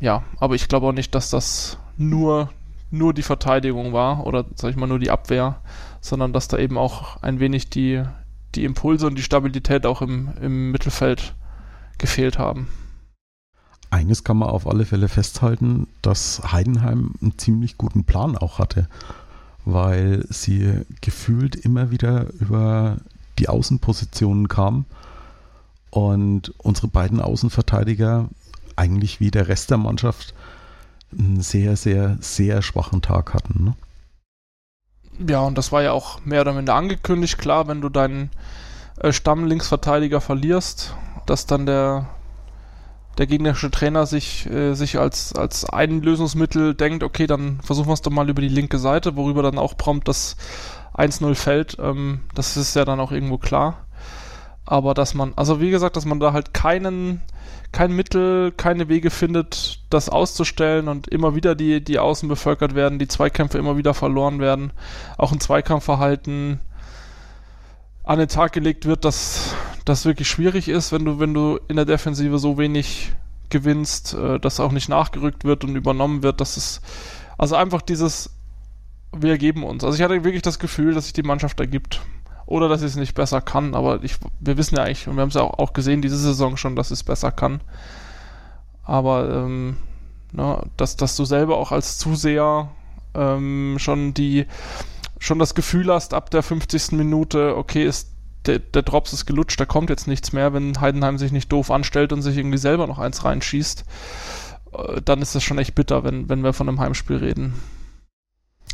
Ja, 0.00 0.22
aber 0.38 0.54
ich 0.54 0.68
glaube 0.68 0.86
auch 0.86 0.92
nicht, 0.92 1.14
dass 1.14 1.30
das 1.30 1.78
nur, 1.96 2.50
nur 2.90 3.12
die 3.12 3.22
Verteidigung 3.22 3.92
war 3.92 4.26
oder 4.26 4.46
sag 4.54 4.70
ich 4.70 4.76
mal 4.76 4.86
nur 4.86 4.98
die 4.98 5.10
Abwehr, 5.10 5.60
sondern 6.00 6.32
dass 6.32 6.48
da 6.48 6.56
eben 6.56 6.78
auch 6.78 7.22
ein 7.22 7.38
wenig 7.38 7.68
die, 7.70 8.02
die 8.54 8.64
Impulse 8.64 9.06
und 9.06 9.16
die 9.16 9.22
Stabilität 9.22 9.86
auch 9.86 10.02
im, 10.02 10.30
im 10.40 10.70
Mittelfeld 10.70 11.34
gefehlt 11.98 12.38
haben. 12.38 12.68
Eines 13.90 14.22
kann 14.22 14.36
man 14.36 14.50
auf 14.50 14.66
alle 14.66 14.86
Fälle 14.86 15.08
festhalten, 15.08 15.88
dass 16.00 16.52
Heidenheim 16.52 17.14
einen 17.20 17.38
ziemlich 17.38 17.76
guten 17.76 18.04
Plan 18.04 18.36
auch 18.36 18.58
hatte, 18.58 18.88
weil 19.64 20.24
sie 20.28 20.82
gefühlt 21.00 21.56
immer 21.56 21.90
wieder 21.90 22.32
über 22.38 22.98
die 23.38 23.48
Außenpositionen 23.48 24.48
kam 24.48 24.84
und 25.90 26.54
unsere 26.58 26.88
beiden 26.88 27.20
Außenverteidiger 27.20 28.28
eigentlich 28.76 29.18
wie 29.20 29.30
der 29.30 29.48
Rest 29.48 29.70
der 29.70 29.78
Mannschaft 29.78 30.34
einen 31.16 31.40
sehr, 31.40 31.76
sehr, 31.76 32.16
sehr 32.20 32.62
schwachen 32.62 33.02
Tag 33.02 33.34
hatten. 33.34 33.64
Ne? 33.64 33.74
Ja, 35.28 35.40
und 35.40 35.58
das 35.58 35.70
war 35.70 35.82
ja 35.82 35.92
auch 35.92 36.24
mehr 36.24 36.40
oder 36.40 36.52
minder 36.54 36.74
angekündigt. 36.74 37.36
Klar, 37.36 37.68
wenn 37.68 37.80
du 37.80 37.88
deinen 37.90 38.30
äh, 39.00 39.12
Stammlinksverteidiger 39.12 40.20
verlierst, 40.20 40.94
dass 41.26 41.46
dann 41.46 41.66
der, 41.66 42.06
der 43.18 43.26
gegnerische 43.26 43.70
Trainer 43.70 44.06
sich, 44.06 44.48
äh, 44.48 44.74
sich 44.74 44.98
als, 44.98 45.34
als 45.34 45.66
ein 45.66 46.00
Lösungsmittel 46.00 46.74
denkt, 46.74 47.02
okay, 47.02 47.26
dann 47.26 47.60
versuchen 47.62 47.88
wir 47.88 47.94
es 47.94 48.02
doch 48.02 48.10
mal 48.10 48.30
über 48.30 48.40
die 48.40 48.48
linke 48.48 48.78
Seite, 48.78 49.16
worüber 49.16 49.42
dann 49.42 49.58
auch 49.58 49.76
prompt 49.76 50.08
das 50.08 50.36
1-0 50.94 51.34
fällt. 51.34 51.76
Ähm, 51.78 52.20
das 52.34 52.56
ist 52.56 52.74
ja 52.74 52.86
dann 52.86 53.00
auch 53.00 53.12
irgendwo 53.12 53.36
klar. 53.36 53.84
Aber 54.64 54.94
dass 54.94 55.14
man, 55.14 55.34
also 55.36 55.60
wie 55.60 55.70
gesagt, 55.70 55.96
dass 55.96 56.06
man 56.06 56.20
da 56.20 56.32
halt 56.32 56.54
keinen 56.54 57.20
kein 57.72 57.94
Mittel, 57.94 58.52
keine 58.52 58.88
Wege 58.88 59.10
findet, 59.10 59.80
das 59.90 60.08
auszustellen 60.08 60.88
und 60.88 61.08
immer 61.08 61.34
wieder 61.34 61.54
die, 61.54 61.82
die 61.82 61.98
Außen 61.98 62.28
bevölkert 62.28 62.74
werden, 62.74 62.98
die 62.98 63.08
Zweikämpfe 63.08 63.58
immer 63.58 63.76
wieder 63.76 63.94
verloren 63.94 64.40
werden, 64.40 64.72
auch 65.18 65.32
ein 65.32 65.40
Zweikampfverhalten 65.40 66.60
an 68.02 68.18
den 68.18 68.28
Tag 68.28 68.52
gelegt 68.52 68.86
wird, 68.86 69.04
dass 69.04 69.54
das 69.84 70.04
wirklich 70.04 70.28
schwierig 70.28 70.68
ist, 70.68 70.90
wenn 70.90 71.04
du, 71.04 71.20
wenn 71.20 71.32
du 71.32 71.60
in 71.68 71.76
der 71.76 71.84
Defensive 71.84 72.38
so 72.38 72.58
wenig 72.58 73.12
gewinnst, 73.50 74.14
äh, 74.14 74.40
dass 74.40 74.60
auch 74.60 74.72
nicht 74.72 74.88
nachgerückt 74.88 75.44
wird 75.44 75.64
und 75.64 75.76
übernommen 75.76 76.22
wird, 76.22 76.40
dass 76.40 76.56
es 76.56 76.80
also 77.38 77.56
einfach 77.56 77.82
dieses 77.82 78.30
wir 79.12 79.30
ergeben 79.30 79.64
uns. 79.64 79.82
Also 79.82 79.96
ich 79.96 80.02
hatte 80.02 80.22
wirklich 80.24 80.42
das 80.42 80.58
Gefühl, 80.58 80.94
dass 80.94 81.04
sich 81.04 81.12
die 81.12 81.24
Mannschaft 81.24 81.58
ergibt 81.58 82.00
oder 82.50 82.68
dass 82.68 82.82
es 82.82 82.96
nicht 82.96 83.14
besser 83.14 83.40
kann. 83.40 83.74
Aber 83.74 84.02
ich, 84.02 84.16
wir 84.40 84.58
wissen 84.58 84.76
ja 84.76 84.82
eigentlich, 84.82 85.08
und 85.08 85.14
wir 85.16 85.22
haben 85.22 85.28
es 85.28 85.34
ja 85.34 85.42
auch, 85.42 85.58
auch 85.58 85.72
gesehen, 85.72 86.02
diese 86.02 86.18
Saison 86.18 86.56
schon, 86.56 86.76
dass 86.76 86.90
es 86.90 87.04
besser 87.04 87.30
kann. 87.30 87.60
Aber 88.84 89.30
ähm, 89.30 89.76
ne, 90.32 90.60
dass, 90.76 90.96
dass 90.96 91.16
du 91.16 91.24
selber 91.24 91.56
auch 91.56 91.70
als 91.70 91.96
Zuseher 91.96 92.68
ähm, 93.14 93.76
schon 93.78 94.14
die 94.14 94.46
schon 95.18 95.38
das 95.38 95.54
Gefühl 95.54 95.92
hast, 95.92 96.12
ab 96.12 96.30
der 96.30 96.42
50. 96.42 96.92
Minute, 96.92 97.56
okay, 97.56 97.84
ist 97.84 98.10
der, 98.46 98.58
der 98.58 98.82
Drops 98.82 99.12
ist 99.12 99.26
gelutscht, 99.26 99.60
da 99.60 99.66
kommt 99.66 99.90
jetzt 99.90 100.08
nichts 100.08 100.32
mehr, 100.32 100.52
wenn 100.52 100.80
Heidenheim 100.80 101.18
sich 101.18 101.30
nicht 101.30 101.52
doof 101.52 101.70
anstellt 101.70 102.12
und 102.12 102.22
sich 102.22 102.38
irgendwie 102.38 102.58
selber 102.58 102.86
noch 102.86 102.98
eins 102.98 103.22
reinschießt, 103.24 103.84
äh, 104.72 105.02
dann 105.02 105.22
ist 105.22 105.34
das 105.34 105.44
schon 105.44 105.58
echt 105.58 105.74
bitter, 105.74 106.02
wenn, 106.04 106.28
wenn 106.28 106.42
wir 106.42 106.52
von 106.52 106.68
einem 106.68 106.80
Heimspiel 106.80 107.16
reden 107.16 107.54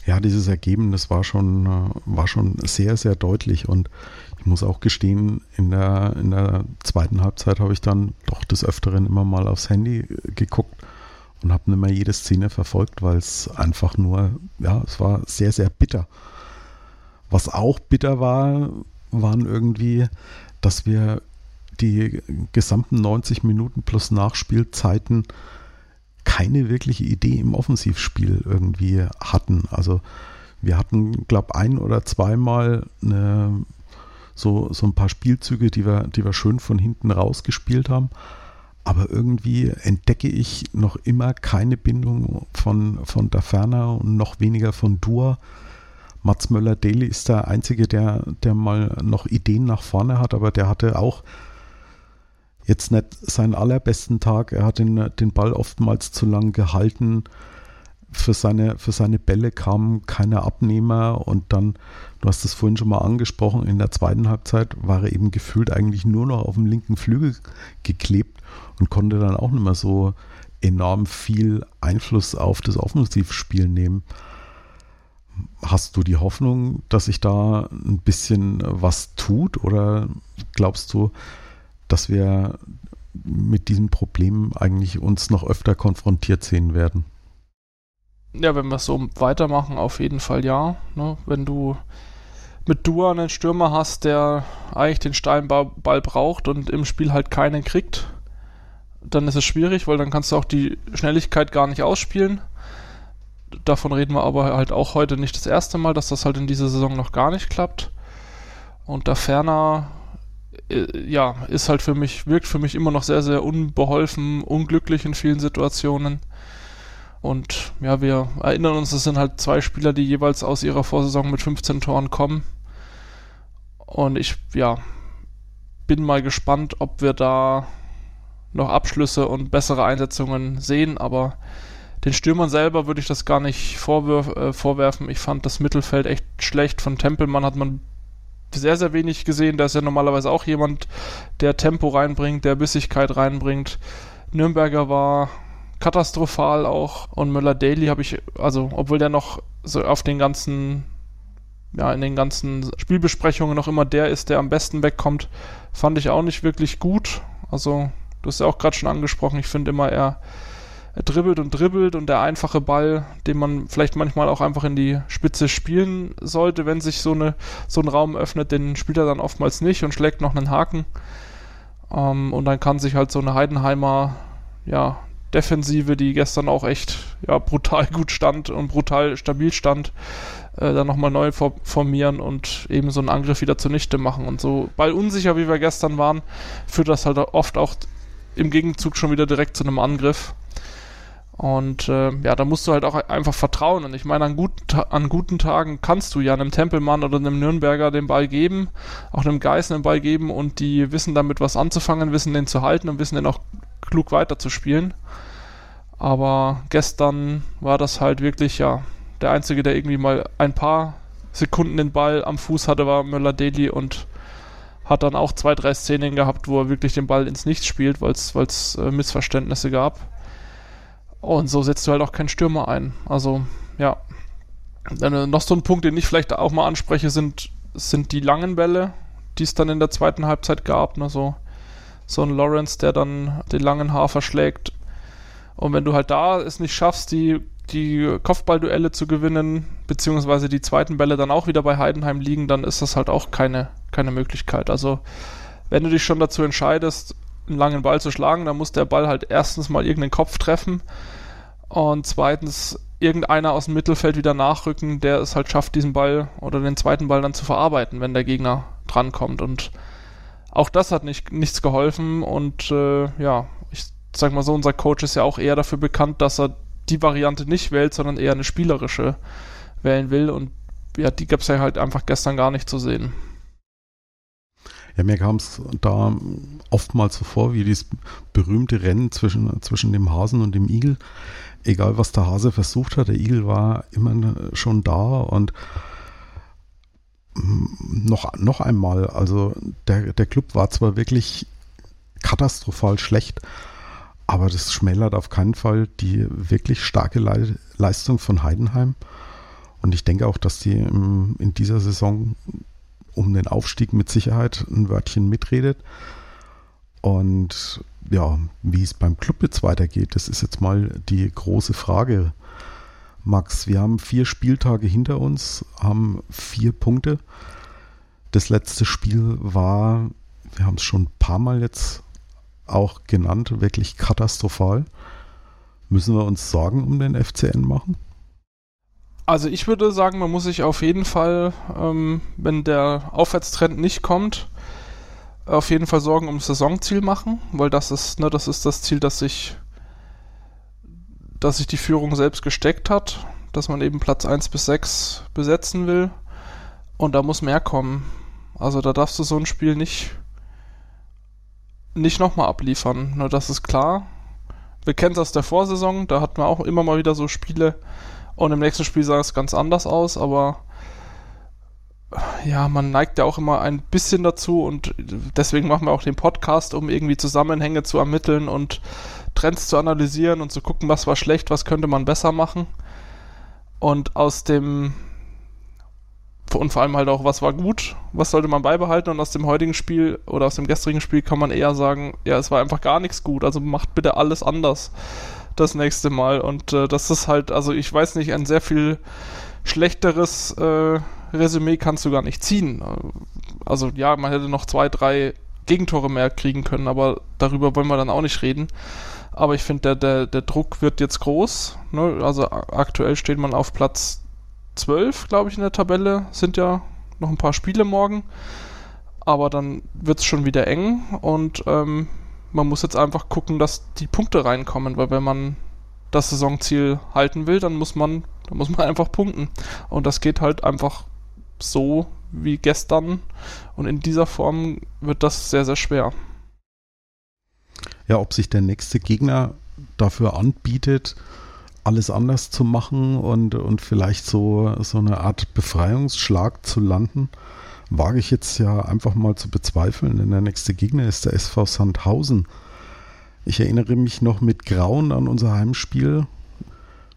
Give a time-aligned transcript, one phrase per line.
[0.05, 3.91] ja, dieses Ergebnis war schon, äh, war schon sehr, sehr deutlich und
[4.39, 8.65] ich muss auch gestehen, in der, in der zweiten Halbzeit habe ich dann doch des
[8.65, 10.85] Öfteren immer mal aufs Handy äh, geguckt
[11.43, 15.53] und habe nicht mehr jede Szene verfolgt, weil es einfach nur, ja, es war sehr,
[15.53, 16.07] sehr bitter.
[17.31, 18.71] Was auch bitter war,
[19.11, 20.07] waren irgendwie,
[20.61, 21.23] dass wir
[21.81, 25.25] die gesamten 90 Minuten plus Nachspielzeiten
[26.27, 29.63] keine wirkliche Idee im Offensivspiel irgendwie hatten.
[29.71, 30.03] Also
[30.61, 33.63] wir hatten, glaube ein oder zweimal eine,
[34.35, 38.11] so, so ein paar Spielzüge, die wir, die wir schön von hinten rausgespielt haben.
[38.85, 44.73] Aber irgendwie entdecke ich noch immer keine Bindung von, von da Ferner und noch weniger
[44.73, 45.39] von Dua.
[46.23, 50.69] Mats Möller-Daly ist der Einzige, der, der mal noch Ideen nach vorne hat, aber der
[50.69, 51.23] hatte auch
[52.67, 54.53] jetzt nicht seinen allerbesten Tag.
[54.53, 57.25] Er hat den, den Ball oftmals zu lang gehalten.
[58.11, 61.75] Für seine, für seine Bälle kamen keine Abnehmer und dann,
[62.21, 65.71] du hast es vorhin schon mal angesprochen, in der zweiten Halbzeit war er eben gefühlt
[65.71, 67.37] eigentlich nur noch auf dem linken Flügel
[67.83, 68.41] geklebt
[68.81, 70.15] und konnte dann auch nicht mehr so
[70.61, 74.03] enorm viel Einfluss auf das Offensivspiel nehmen.
[75.61, 80.09] Hast du die Hoffnung, dass sich da ein bisschen was tut oder
[80.55, 81.11] glaubst du,
[81.89, 82.59] dass wir
[83.25, 87.05] mit diesem Problem eigentlich uns noch öfter konfrontiert sehen werden.
[88.35, 90.77] Ja, wenn wir es so weitermachen, auf jeden Fall ja.
[90.95, 91.17] Ne?
[91.25, 91.77] Wenn du
[92.67, 94.45] mit Dua einen Stürmer hast, der
[94.75, 95.71] eigentlich den Steinball
[96.01, 98.09] braucht und im Spiel halt keinen kriegt,
[99.01, 102.41] dann ist es schwierig, weil dann kannst du auch die Schnelligkeit gar nicht ausspielen.
[103.65, 106.49] Davon reden wir aber halt auch heute nicht das erste Mal, dass das halt in
[106.49, 107.93] dieser Saison noch gar nicht klappt.
[108.85, 109.89] Und da ferner
[110.69, 115.15] ja, ist halt für mich, wirkt für mich immer noch sehr, sehr unbeholfen, unglücklich in
[115.15, 116.21] vielen Situationen.
[117.21, 121.31] Und ja, wir erinnern uns, es sind halt zwei Spieler, die jeweils aus ihrer Vorsaison
[121.31, 122.43] mit 15 Toren kommen.
[123.79, 124.79] Und ich, ja,
[125.87, 127.67] bin mal gespannt, ob wir da
[128.53, 131.37] noch Abschlüsse und bessere Einsetzungen sehen, aber
[132.05, 135.11] den Stürmern selber würde ich das gar nicht äh, vorwerfen.
[135.11, 136.81] Ich fand das Mittelfeld echt schlecht.
[136.81, 137.81] Von Tempelmann hat man
[138.55, 139.57] sehr, sehr wenig gesehen.
[139.57, 140.89] Der ist ja normalerweise auch jemand,
[141.41, 143.79] der Tempo reinbringt, der Bissigkeit reinbringt.
[144.33, 145.31] Nürnberger war
[145.81, 150.85] katastrophal auch und Müller-Daly habe ich, also obwohl der noch so auf den ganzen,
[151.73, 155.29] ja, in den ganzen Spielbesprechungen noch immer der ist, der am besten wegkommt,
[155.73, 157.21] fand ich auch nicht wirklich gut.
[157.51, 157.91] Also,
[158.23, 160.21] du hast ja auch gerade schon angesprochen, ich finde immer, er
[160.97, 164.77] er dribbelt und dribbelt und der einfache Ball, den man vielleicht manchmal auch einfach in
[164.77, 167.35] die Spitze spielen sollte, wenn sich so, eine,
[167.69, 170.87] so ein Raum öffnet, den spielt er dann oftmals nicht und schlägt noch einen Haken.
[171.93, 174.17] Ähm, und dann kann sich halt so eine Heidenheimer
[174.65, 174.99] ja,
[175.35, 176.97] Defensive, die gestern auch echt
[177.29, 179.93] ja, brutal gut stand und brutal stabil stand,
[180.57, 184.27] äh, dann nochmal neu formieren und eben so einen Angriff wieder zunichte machen.
[184.27, 186.23] Und so ballunsicher, wie wir gestern waren,
[186.67, 187.75] führt das halt oft auch
[188.35, 190.33] im Gegenzug schon wieder direkt zu einem Angriff.
[191.37, 193.85] Und äh, ja, da musst du halt auch einfach vertrauen.
[193.85, 197.39] Und ich meine, an guten, an guten Tagen kannst du ja einem Tempelmann oder einem
[197.39, 198.69] Nürnberger den Ball geben,
[199.13, 202.63] auch einem Geißen den Ball geben und die wissen damit was anzufangen, wissen den zu
[202.63, 203.41] halten und wissen den auch
[203.83, 204.95] klug weiterzuspielen.
[205.99, 208.83] Aber gestern war das halt wirklich, ja,
[209.21, 210.95] der Einzige, der irgendwie mal ein paar
[211.33, 214.07] Sekunden den Ball am Fuß hatte, war Möller-Deli und
[214.87, 218.01] hat dann auch zwei, drei Szenen gehabt, wo er wirklich den Ball ins Nichts spielt,
[218.01, 220.01] weil es äh, Missverständnisse gab.
[221.21, 222.93] Und so setzt du halt auch keinen Stürmer ein.
[223.07, 223.43] Also,
[223.79, 223.97] ja.
[224.91, 228.55] Dann, noch so ein Punkt, den ich vielleicht auch mal anspreche, sind, sind die langen
[228.55, 228.93] Bälle,
[229.39, 230.97] die es dann in der zweiten Halbzeit gab.
[230.97, 231.09] Ne?
[231.11, 231.35] So,
[232.07, 234.73] so ein Lawrence, der dann den langen Haar verschlägt.
[235.57, 240.61] Und wenn du halt da es nicht schaffst, die, die Kopfballduelle zu gewinnen, beziehungsweise die
[240.61, 244.13] zweiten Bälle dann auch wieder bei Heidenheim liegen, dann ist das halt auch keine, keine
[244.13, 244.71] Möglichkeit.
[244.71, 245.01] Also,
[245.69, 247.17] wenn du dich schon dazu entscheidest,
[247.49, 250.83] einen langen Ball zu schlagen, dann muss der Ball halt erstens mal irgendeinen Kopf treffen
[251.69, 256.61] und zweitens irgendeiner aus dem Mittelfeld wieder nachrücken, der es halt schafft, diesen Ball oder
[256.61, 259.43] den zweiten Ball dann zu verarbeiten, wenn der Gegner drankommt.
[259.43, 259.71] Und
[260.51, 262.23] auch das hat nicht, nichts geholfen.
[262.23, 266.23] Und äh, ja, ich sag mal so, unser Coach ist ja auch eher dafür bekannt,
[266.23, 266.57] dass er
[266.89, 269.17] die Variante nicht wählt, sondern eher eine spielerische
[269.83, 270.31] wählen will.
[270.31, 270.51] Und
[270.97, 273.13] ja, die gab es ja halt einfach gestern gar nicht zu sehen.
[274.97, 276.17] Ja, mir kam es da
[276.71, 277.87] oftmals so vor, wie dieses
[278.33, 280.97] berühmte Rennen zwischen, zwischen dem Hasen und dem Igel.
[281.65, 285.53] Egal, was der Hase versucht hat, der Igel war immer schon da und
[287.35, 289.55] noch, noch einmal, also
[289.87, 291.47] der, der Club war zwar wirklich
[292.23, 293.41] katastrophal schlecht,
[294.27, 298.95] aber das schmälert auf keinen Fall die wirklich starke Le Leistung von Heidenheim.
[299.83, 302.35] Und ich denke auch, dass die in, in dieser Saison
[303.17, 305.79] um den Aufstieg mit Sicherheit ein Wörtchen mitredet.
[307.01, 312.33] Und ja, wie es beim Club jetzt weitergeht, das ist jetzt mal die große Frage.
[313.25, 317.19] Max, wir haben vier Spieltage hinter uns, haben vier Punkte.
[318.31, 320.11] Das letzte Spiel war,
[320.55, 322.03] wir haben es schon ein paar Mal jetzt
[322.67, 324.85] auch genannt, wirklich katastrophal.
[325.89, 327.97] Müssen wir uns Sorgen um den FCN machen?
[329.27, 334.03] Also ich würde sagen, man muss sich auf jeden Fall, ähm, wenn der Aufwärtstrend nicht
[334.03, 334.49] kommt,
[335.47, 339.01] auf jeden Fall Sorgen ums Saisonziel machen, weil das ist, ne, das ist das Ziel,
[339.01, 339.57] das sich,
[341.41, 345.89] dass sich die Führung selbst gesteckt hat, dass man eben Platz 1 bis 6 besetzen
[345.89, 346.11] will.
[346.97, 348.05] Und da muss mehr kommen.
[348.59, 350.13] Also da darfst du so ein Spiel nicht,
[351.95, 353.15] nicht nochmal abliefern.
[353.17, 354.07] Ne, das ist klar.
[354.85, 357.75] Wir kennen es aus der Vorsaison, da hatten wir auch immer mal wieder so Spiele,
[358.37, 360.59] und im nächsten Spiel sah es ganz anders aus, aber
[362.45, 364.95] ja, man neigt ja auch immer ein bisschen dazu und
[365.37, 368.81] deswegen machen wir auch den Podcast, um irgendwie Zusammenhänge zu ermitteln und
[369.35, 372.67] Trends zu analysieren und zu gucken, was war schlecht, was könnte man besser machen.
[373.79, 374.95] Und aus dem
[376.55, 379.11] und vor allem halt auch, was war gut, was sollte man beibehalten?
[379.11, 382.39] Und aus dem heutigen Spiel oder aus dem gestrigen Spiel kann man eher sagen, ja,
[382.39, 384.93] es war einfach gar nichts gut, also macht bitte alles anders
[385.57, 386.41] das nächste Mal.
[386.41, 388.99] Und äh, das ist halt, also ich weiß nicht, ein sehr viel
[389.65, 391.01] schlechteres äh,
[391.33, 392.83] Resümee kannst du gar nicht ziehen.
[393.65, 395.35] Also ja, man hätte noch zwei, drei
[395.67, 398.69] Gegentore mehr kriegen können, aber darüber wollen wir dann auch nicht reden.
[399.33, 401.79] Aber ich finde, der, der, der Druck wird jetzt groß.
[401.91, 402.21] Ne?
[402.23, 404.23] Also aktuell steht man auf Platz
[404.77, 406.27] 12, glaube ich, in der Tabelle.
[406.31, 406.81] Sind ja
[407.19, 408.25] noch ein paar Spiele morgen.
[409.21, 412.09] Aber dann wird es schon wieder eng und ähm,
[412.57, 415.57] man muss jetzt einfach gucken, dass die Punkte reinkommen, weil wenn man
[416.11, 419.49] das Saisonziel halten will, dann muss man, dann muss man einfach punkten.
[419.91, 421.05] Und das geht halt einfach
[421.61, 423.21] so wie gestern.
[423.77, 426.13] Und in dieser Form wird das sehr, sehr schwer.
[428.09, 429.55] ja, ob sich der nächste Gegner
[429.97, 431.17] dafür anbietet,
[431.85, 437.29] alles anders zu machen und, und vielleicht so, so eine Art Befreiungsschlag zu landen,
[437.91, 441.67] wage ich jetzt ja einfach mal zu bezweifeln, denn der nächste Gegner ist der SV
[441.67, 442.47] Sandhausen.
[443.45, 446.27] Ich erinnere mich noch mit Grauen an unser Heimspiel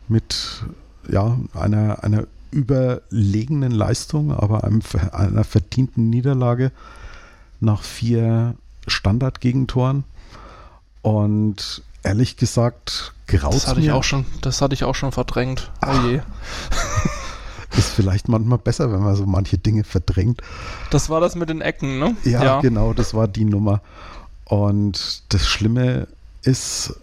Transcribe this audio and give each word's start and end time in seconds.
mit 0.07 0.63
ja, 1.09 1.37
einer, 1.53 2.03
einer 2.03 2.27
überlegenen 2.51 3.71
Leistung, 3.71 4.31
aber 4.31 4.63
einem, 4.63 4.81
einer 5.11 5.43
verdienten 5.43 6.09
Niederlage 6.09 6.71
nach 7.59 7.83
vier 7.83 8.55
Standardgegentoren. 8.87 10.03
Und 11.01 11.83
ehrlich 12.03 12.37
gesagt, 12.37 13.13
graut 13.27 13.53
das 13.53 13.67
hatte 13.67 13.79
mir. 13.79 13.87
Ich 13.87 13.91
auch 13.91 14.03
schon, 14.03 14.25
das 14.41 14.61
hatte 14.61 14.73
ich 14.73 14.83
auch 14.83 14.95
schon 14.95 15.11
verdrängt. 15.11 15.71
Oh 15.85 16.07
je. 16.07 16.21
Ist 17.77 17.89
vielleicht 17.89 18.27
manchmal 18.27 18.57
besser, 18.57 18.91
wenn 18.91 19.01
man 19.01 19.15
so 19.15 19.25
manche 19.25 19.57
Dinge 19.57 19.83
verdrängt. 19.83 20.41
Das 20.89 21.09
war 21.09 21.21
das 21.21 21.35
mit 21.35 21.49
den 21.49 21.61
Ecken, 21.61 21.99
ne? 21.99 22.15
Ja, 22.23 22.43
ja. 22.43 22.61
genau, 22.61 22.93
das 22.93 23.13
war 23.13 23.27
die 23.27 23.45
Nummer. 23.45 23.81
Und 24.45 25.23
das 25.29 25.47
Schlimme 25.47 26.07
ist, 26.41 26.99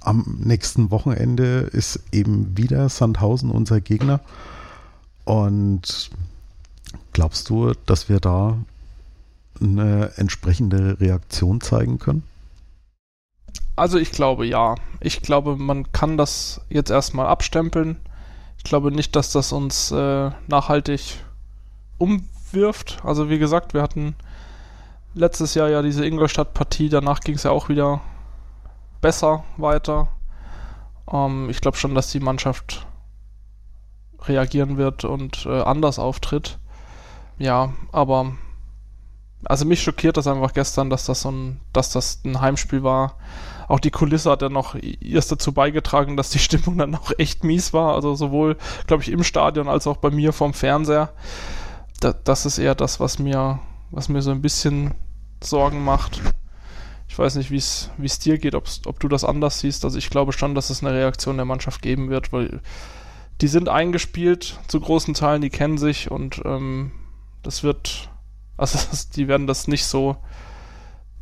am 0.00 0.38
nächsten 0.42 0.90
Wochenende 0.90 1.68
ist 1.72 2.00
eben 2.10 2.56
wieder 2.56 2.88
Sandhausen 2.88 3.50
unser 3.50 3.80
Gegner. 3.80 4.20
Und 5.24 6.10
glaubst 7.12 7.48
du, 7.48 7.72
dass 7.86 8.08
wir 8.08 8.18
da 8.18 8.58
eine 9.60 10.12
entsprechende 10.16 10.98
Reaktion 11.00 11.60
zeigen 11.60 11.98
können? 11.98 12.24
Also 13.76 13.98
ich 13.98 14.10
glaube 14.10 14.46
ja. 14.46 14.74
Ich 15.00 15.22
glaube, 15.22 15.56
man 15.56 15.92
kann 15.92 16.16
das 16.16 16.60
jetzt 16.68 16.90
erstmal 16.90 17.26
abstempeln. 17.26 17.96
Ich 18.60 18.64
glaube 18.64 18.92
nicht, 18.92 19.16
dass 19.16 19.32
das 19.32 19.52
uns 19.52 19.90
äh, 19.90 20.30
nachhaltig 20.46 21.24
umwirft. 21.96 22.98
Also 23.02 23.30
wie 23.30 23.38
gesagt, 23.38 23.72
wir 23.72 23.80
hatten 23.80 24.14
letztes 25.14 25.54
Jahr 25.54 25.70
ja 25.70 25.80
diese 25.80 26.04
Ingolstadt-Partie. 26.04 26.90
Danach 26.90 27.20
ging 27.20 27.36
es 27.36 27.44
ja 27.44 27.52
auch 27.52 27.70
wieder 27.70 28.02
besser 29.00 29.44
weiter. 29.56 30.08
Ähm, 31.10 31.48
ich 31.48 31.62
glaube 31.62 31.78
schon, 31.78 31.94
dass 31.94 32.12
die 32.12 32.20
Mannschaft 32.20 32.86
reagieren 34.20 34.76
wird 34.76 35.04
und 35.04 35.46
äh, 35.46 35.62
anders 35.62 35.98
auftritt. 35.98 36.58
Ja, 37.38 37.72
aber 37.92 38.34
also 39.46 39.64
mich 39.64 39.82
schockiert 39.82 40.18
das 40.18 40.26
einfach 40.26 40.52
gestern, 40.52 40.90
dass 40.90 41.06
das 41.06 41.22
so 41.22 41.30
ein, 41.30 41.60
dass 41.72 41.90
das 41.90 42.20
ein 42.26 42.42
Heimspiel 42.42 42.82
war, 42.82 43.16
auch 43.70 43.80
die 43.80 43.92
Kulisse 43.92 44.30
hat 44.30 44.42
ja 44.42 44.48
noch 44.48 44.76
erst 45.00 45.30
dazu 45.30 45.52
beigetragen, 45.52 46.16
dass 46.16 46.30
die 46.30 46.40
Stimmung 46.40 46.76
dann 46.76 46.94
auch 46.94 47.12
echt 47.18 47.44
mies 47.44 47.72
war. 47.72 47.94
Also 47.94 48.14
sowohl, 48.14 48.56
glaube 48.86 49.02
ich, 49.02 49.10
im 49.10 49.22
Stadion 49.22 49.68
als 49.68 49.86
auch 49.86 49.98
bei 49.98 50.10
mir 50.10 50.32
vom 50.32 50.52
Fernseher. 50.52 51.12
Da, 52.00 52.12
das 52.12 52.46
ist 52.46 52.58
eher 52.58 52.74
das, 52.74 52.98
was 52.98 53.18
mir, 53.18 53.60
was 53.90 54.08
mir 54.08 54.22
so 54.22 54.32
ein 54.32 54.42
bisschen 54.42 54.94
Sorgen 55.42 55.84
macht. 55.84 56.20
Ich 57.08 57.18
weiß 57.18 57.36
nicht, 57.36 57.50
wie 57.50 57.56
es 57.56 58.18
dir 58.18 58.38
geht, 58.38 58.54
ob 58.54 59.00
du 59.00 59.08
das 59.08 59.24
anders 59.24 59.60
siehst. 59.60 59.84
Also 59.84 59.98
ich 59.98 60.10
glaube 60.10 60.32
schon, 60.32 60.54
dass 60.54 60.70
es 60.70 60.82
eine 60.82 60.92
Reaktion 60.92 61.36
der 61.36 61.44
Mannschaft 61.44 61.80
geben 61.80 62.10
wird, 62.10 62.32
weil 62.32 62.60
die 63.40 63.48
sind 63.48 63.68
eingespielt 63.68 64.58
zu 64.66 64.80
großen 64.80 65.14
Teilen, 65.14 65.42
die 65.42 65.50
kennen 65.50 65.78
sich 65.78 66.10
und 66.10 66.42
ähm, 66.44 66.92
das 67.42 67.62
wird, 67.62 68.10
also 68.56 68.78
das, 68.90 69.10
die 69.10 69.28
werden 69.28 69.46
das 69.46 69.68
nicht 69.68 69.86
so 69.86 70.16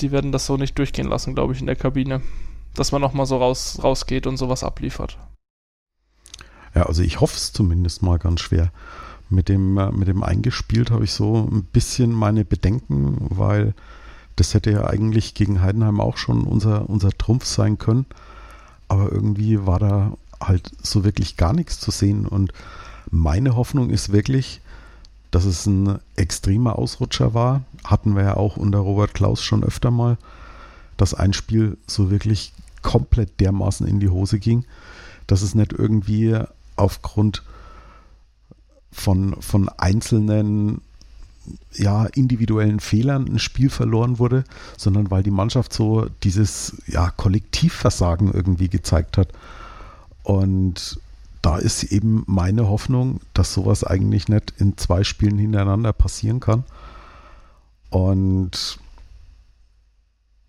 die 0.01 0.13
werden 0.13 0.33
das 0.33 0.47
so 0.47 0.57
nicht 0.57 0.79
durchgehen 0.79 1.09
lassen, 1.09 1.35
glaube 1.35 1.53
ich, 1.53 1.61
in 1.61 1.67
der 1.67 1.77
Kabine. 1.77 2.21
Dass 2.75 2.93
man 2.93 3.01
nochmal 3.01 3.27
so 3.27 3.39
raus, 3.39 3.81
rausgeht 3.83 4.27
und 4.27 4.37
sowas 4.37 4.63
abliefert. 4.63 5.19
Ja, 6.75 6.85
also 6.85 7.03
ich 7.03 7.21
hoffe 7.21 7.37
es 7.37 7.53
zumindest 7.53 8.03
mal 8.03 8.19
ganz 8.19 8.41
schwer. 8.41 8.71
Mit 9.31 9.49
dem, 9.49 9.77
äh, 9.79 9.91
mit 9.91 10.09
dem 10.09 10.23
eingespielt 10.23 10.91
habe 10.91 11.05
ich 11.05 11.13
so 11.13 11.49
ein 11.51 11.65
bisschen 11.65 12.13
meine 12.13 12.45
Bedenken, 12.45 13.17
weil 13.31 13.75
das 14.37 14.55
hätte 14.55 14.71
ja 14.71 14.87
eigentlich 14.87 15.35
gegen 15.35 15.61
Heidenheim 15.61 16.01
auch 16.01 16.17
schon 16.17 16.45
unser, 16.45 16.89
unser 16.89 17.11
Trumpf 17.11 17.45
sein 17.45 17.79
können. 17.79 18.07
Aber 18.87 19.11
irgendwie 19.11 19.67
war 19.67 19.79
da 19.79 20.17
halt 20.41 20.71
so 20.83 21.05
wirklich 21.05 21.37
gar 21.37 21.53
nichts 21.53 21.81
zu 21.81 21.91
sehen. 21.91 22.27
Und 22.27 22.53
meine 23.11 23.57
Hoffnung 23.57 23.91
ist 23.91 24.13
wirklich, 24.13 24.61
dass 25.31 25.45
es 25.45 25.67
ein 25.67 25.99
extremer 26.17 26.79
Ausrutscher 26.79 27.35
war, 27.35 27.63
hatten 27.85 28.17
wir 28.17 28.23
ja 28.23 28.37
auch 28.37 28.57
unter 28.57 28.79
Robert 28.79 29.15
Klaus 29.15 29.43
schon 29.43 29.63
öfter 29.63 29.91
mal, 29.91 30.17
dass 30.97 31.15
ein 31.15 31.33
Spiel 31.33 31.77
so 31.87 32.11
wirklich 32.11 32.53
komplett 32.83 33.41
dermaßen 33.41 33.87
in 33.87 34.01
die 34.01 34.09
Hose 34.09 34.39
ging, 34.39 34.65
dass 35.27 35.43
es 35.43 35.55
nicht 35.55 35.73
irgendwie 35.73 36.39
aufgrund 36.77 37.43
von, 38.91 39.37
von 39.41 39.69
einzelnen 39.69 40.81
ja, 41.73 42.07
individuellen 42.07 42.81
Fehlern 42.81 43.27
ein 43.27 43.39
Spiel 43.39 43.71
verloren 43.71 44.19
wurde, 44.19 44.45
sondern 44.77 45.11
weil 45.11 45.23
die 45.23 45.31
Mannschaft 45.31 45.73
so 45.73 46.07
dieses 46.23 46.83
ja, 46.87 47.11
Kollektivversagen 47.11 48.33
irgendwie 48.33 48.69
gezeigt 48.69 49.17
hat. 49.17 49.29
Und 50.23 51.01
da 51.43 51.57
ist 51.57 51.85
eben 51.85 52.25
meine 52.27 52.69
Hoffnung, 52.69 53.21
dass 53.35 53.55
sowas 53.55 53.85
eigentlich 53.85 54.29
nicht 54.29 54.53
in 54.59 54.77
zwei 54.77 55.05
Spielen 55.05 55.39
hintereinander 55.39 55.93
passieren 55.93 56.41
kann. 56.41 56.65
Und 57.91 58.79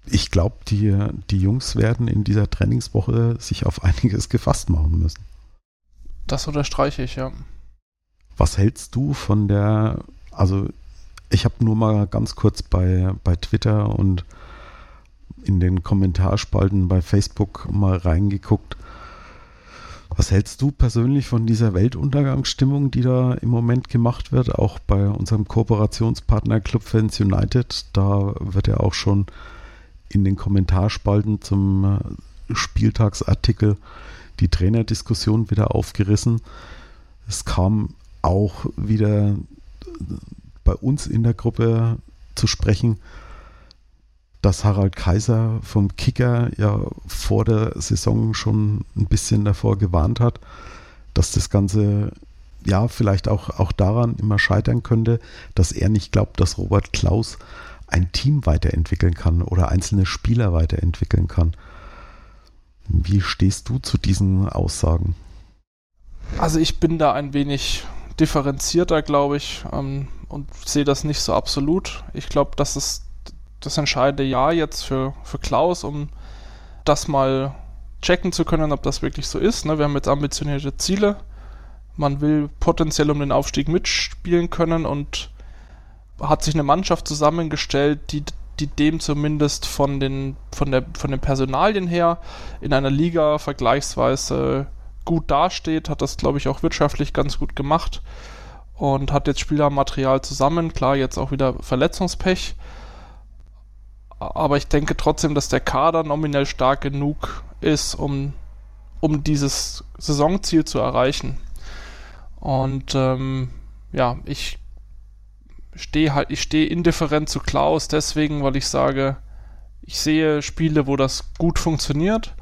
ich 0.06 0.32
glaube, 0.32 0.58
die, 0.68 0.96
die 1.30 1.40
Jungs 1.40 1.76
werden 1.76 2.08
in 2.08 2.24
dieser 2.24 2.50
Trainingswoche 2.50 3.38
sich 3.40 3.66
auf 3.66 3.84
einiges 3.84 4.30
gefasst 4.30 4.70
machen 4.70 5.00
müssen. 5.00 5.24
Das 6.28 6.48
unterstreiche 6.48 7.04
ich, 7.04 7.16
ja. 7.16 7.32
Was 8.38 8.58
hältst 8.58 8.96
du 8.96 9.14
von 9.14 9.48
der, 9.48 10.00
also 10.32 10.68
ich 11.30 11.46
habe 11.46 11.64
nur 11.64 11.76
mal 11.76 12.08
ganz 12.08 12.36
kurz 12.36 12.64
bei, 12.64 13.14
bei 13.24 13.36
Twitter 13.36 13.98
und 13.98 14.26
in 15.44 15.60
den 15.60 15.84
Kommentarspalten 15.84 16.88
bei 16.88 17.02
Facebook 17.02 17.68
mal 17.72 17.98
reingeguckt 17.98 18.78
was 20.20 20.32
hältst 20.32 20.62
du 20.62 20.72
persönlich 20.72 21.28
von 21.28 21.46
dieser 21.48 21.74
Weltuntergangsstimmung, 21.74 22.92
die 22.92 23.00
da 23.00 23.36
im 23.36 23.48
Moment 23.48 23.88
gemacht 23.88 24.34
wird, 24.34 24.54
auch 24.54 24.78
bei 24.78 25.08
unserem 25.08 25.48
Kooperationspartner 25.48 26.60
Club 26.60 26.84
Fans 26.84 27.22
United? 27.22 27.86
Da 27.94 28.36
wird 28.42 28.68
ja 28.68 28.82
auch 28.82 28.94
schon 28.94 29.28
in 30.10 30.26
den 30.26 30.36
Kommentarspalten 30.36 31.42
zum 31.42 31.86
äh, 31.86 32.54
Spieltagsartikel 32.54 33.78
die 34.42 34.50
Trainerdiskussion 34.50 35.50
wieder 35.52 35.74
aufgerissen. 35.74 36.42
Es 37.26 37.46
kam 37.46 37.96
auch 38.22 38.66
wieder 38.76 39.38
bei 40.66 40.74
uns 40.74 41.08
in 41.08 41.24
der 41.24 41.34
Gruppe 41.34 41.98
zu 42.36 42.46
sprechen, 42.46 42.98
dass 44.42 44.64
Harald 44.64 44.96
Kaiser 44.96 45.60
vom 45.64 45.96
Kicker 45.96 46.50
ja 46.58 46.80
vor 47.08 47.46
der 47.46 47.74
Saison 47.76 48.34
schon 48.34 48.86
ein 48.96 49.06
bisschen 49.06 49.44
davor 49.46 49.78
gewarnt 49.78 50.20
hat, 50.20 50.40
dass 51.14 51.32
das 51.32 51.50
Ganze 51.50 52.12
ja 52.66 52.88
vielleicht 52.88 53.28
auch, 53.28 53.60
auch 53.60 53.72
daran 53.72 54.16
immer 54.16 54.40
scheitern 54.40 54.84
könnte, 54.84 55.20
dass 55.56 55.72
er 55.72 55.90
nicht 55.90 56.12
glaubt, 56.12 56.40
dass 56.40 56.58
Robert 56.58 56.94
Klaus 56.94 57.38
ein 57.88 58.12
Team 58.12 58.46
weiterentwickeln 58.46 59.14
kann 59.14 59.42
oder 59.42 59.70
einzelne 59.70 60.06
Spieler 60.06 60.54
weiterentwickeln 60.54 61.28
kann. 61.28 61.54
Wie 62.88 63.22
stehst 63.22 63.70
du 63.70 63.80
zu 63.80 63.98
diesen 63.98 64.48
Aussagen? 64.48 65.16
Also 66.38 66.60
ich 66.60 66.80
bin 66.80 66.98
da 66.98 67.14
ein 67.14 67.34
wenig 67.34 67.86
differenzierter, 68.20 69.02
glaube 69.02 69.38
ich, 69.38 69.64
ähm, 69.72 70.08
und 70.28 70.48
sehe 70.66 70.86
das 70.86 71.04
nicht 71.04 71.20
so 71.20 71.34
absolut. 71.34 72.04
Ich 72.14 72.30
glaube, 72.30 72.52
dass 72.56 72.76
es 72.76 73.02
das 73.60 73.78
entscheidende 73.78 74.24
Jahr 74.24 74.54
jetzt 74.54 74.84
für, 74.84 75.14
für 75.24 75.38
Klaus, 75.38 75.84
um 75.84 76.10
das 76.86 77.08
mal 77.08 77.54
checken 78.02 78.32
zu 78.32 78.46
können, 78.46 78.72
ob 78.72 78.84
das 78.84 79.02
wirklich 79.02 79.28
so 79.28 79.40
ist. 79.40 79.66
Ne? 79.66 79.78
Wir 79.78 79.86
haben 79.86 79.96
jetzt 79.96 80.08
ambitionierte 80.08 80.78
Ziele. 80.78 81.18
Man 81.98 82.22
will 82.22 82.50
potenziell 82.60 83.12
um 83.12 83.20
den 83.20 83.32
Aufstieg 83.32 83.68
mitspielen 83.68 84.50
können 84.50 84.86
und 84.86 85.30
hat 86.22 86.44
sich 86.44 86.54
eine 86.54 86.64
Mannschaft 86.64 87.08
zusammengestellt, 87.08 88.00
die, 88.12 88.24
die 88.60 88.68
dem 88.68 89.00
zumindest 89.00 89.66
von 89.66 90.00
den, 90.00 90.38
von, 90.54 90.72
der, 90.72 90.86
von 90.98 91.12
den 91.12 91.20
Personalien 91.20 91.88
her 91.88 92.20
in 92.62 92.74
einer 92.74 92.90
Liga 92.90 93.38
vergleichsweise 93.38 94.68
gut 95.06 95.30
dasteht, 95.32 95.90
hat 95.90 96.02
das, 96.02 96.18
glaube 96.18 96.38
ich, 96.38 96.48
auch 96.48 96.64
wirtschaftlich 96.64 97.14
ganz 97.14 97.40
gut 97.40 97.56
gemacht 97.56 98.02
und 98.76 99.12
hat 99.12 99.28
jetzt 99.28 99.40
Spielermaterial 99.40 100.22
zusammen. 100.22 100.74
Klar, 100.74 100.96
jetzt 100.96 101.18
auch 101.18 101.32
wieder 101.32 101.56
Verletzungspech 101.62 102.56
aber 104.20 104.58
ich 104.58 104.68
denke 104.68 104.96
trotzdem, 104.98 105.34
dass 105.36 105.50
der 105.50 105.62
Kader 105.62 106.04
nominell 106.04 106.46
stark 106.46 106.82
genug 106.82 107.44
ist, 107.62 107.96
um, 107.96 108.34
um 109.00 109.24
dieses 109.24 109.84
Saisonziel 109.98 110.66
zu 110.66 110.80
erreichen. 110.80 111.38
Und 112.40 112.96
ähm, 112.96 113.50
ja, 113.92 114.18
ich 114.26 114.60
stehe 115.76 116.14
halt, 116.14 116.32
ich 116.32 116.42
stehe 116.42 116.68
indifferent 116.68 117.30
zu 117.30 117.40
Klaus 117.40 117.88
deswegen, 117.88 118.44
weil 118.44 118.56
ich 118.56 118.68
sage, 118.68 119.18
Ich 119.82 120.00
sehe 120.00 120.42
Spiele, 120.44 120.86
wo 120.86 120.98
das 120.98 121.34
gut 121.40 121.58
funktioniert, 121.58 122.36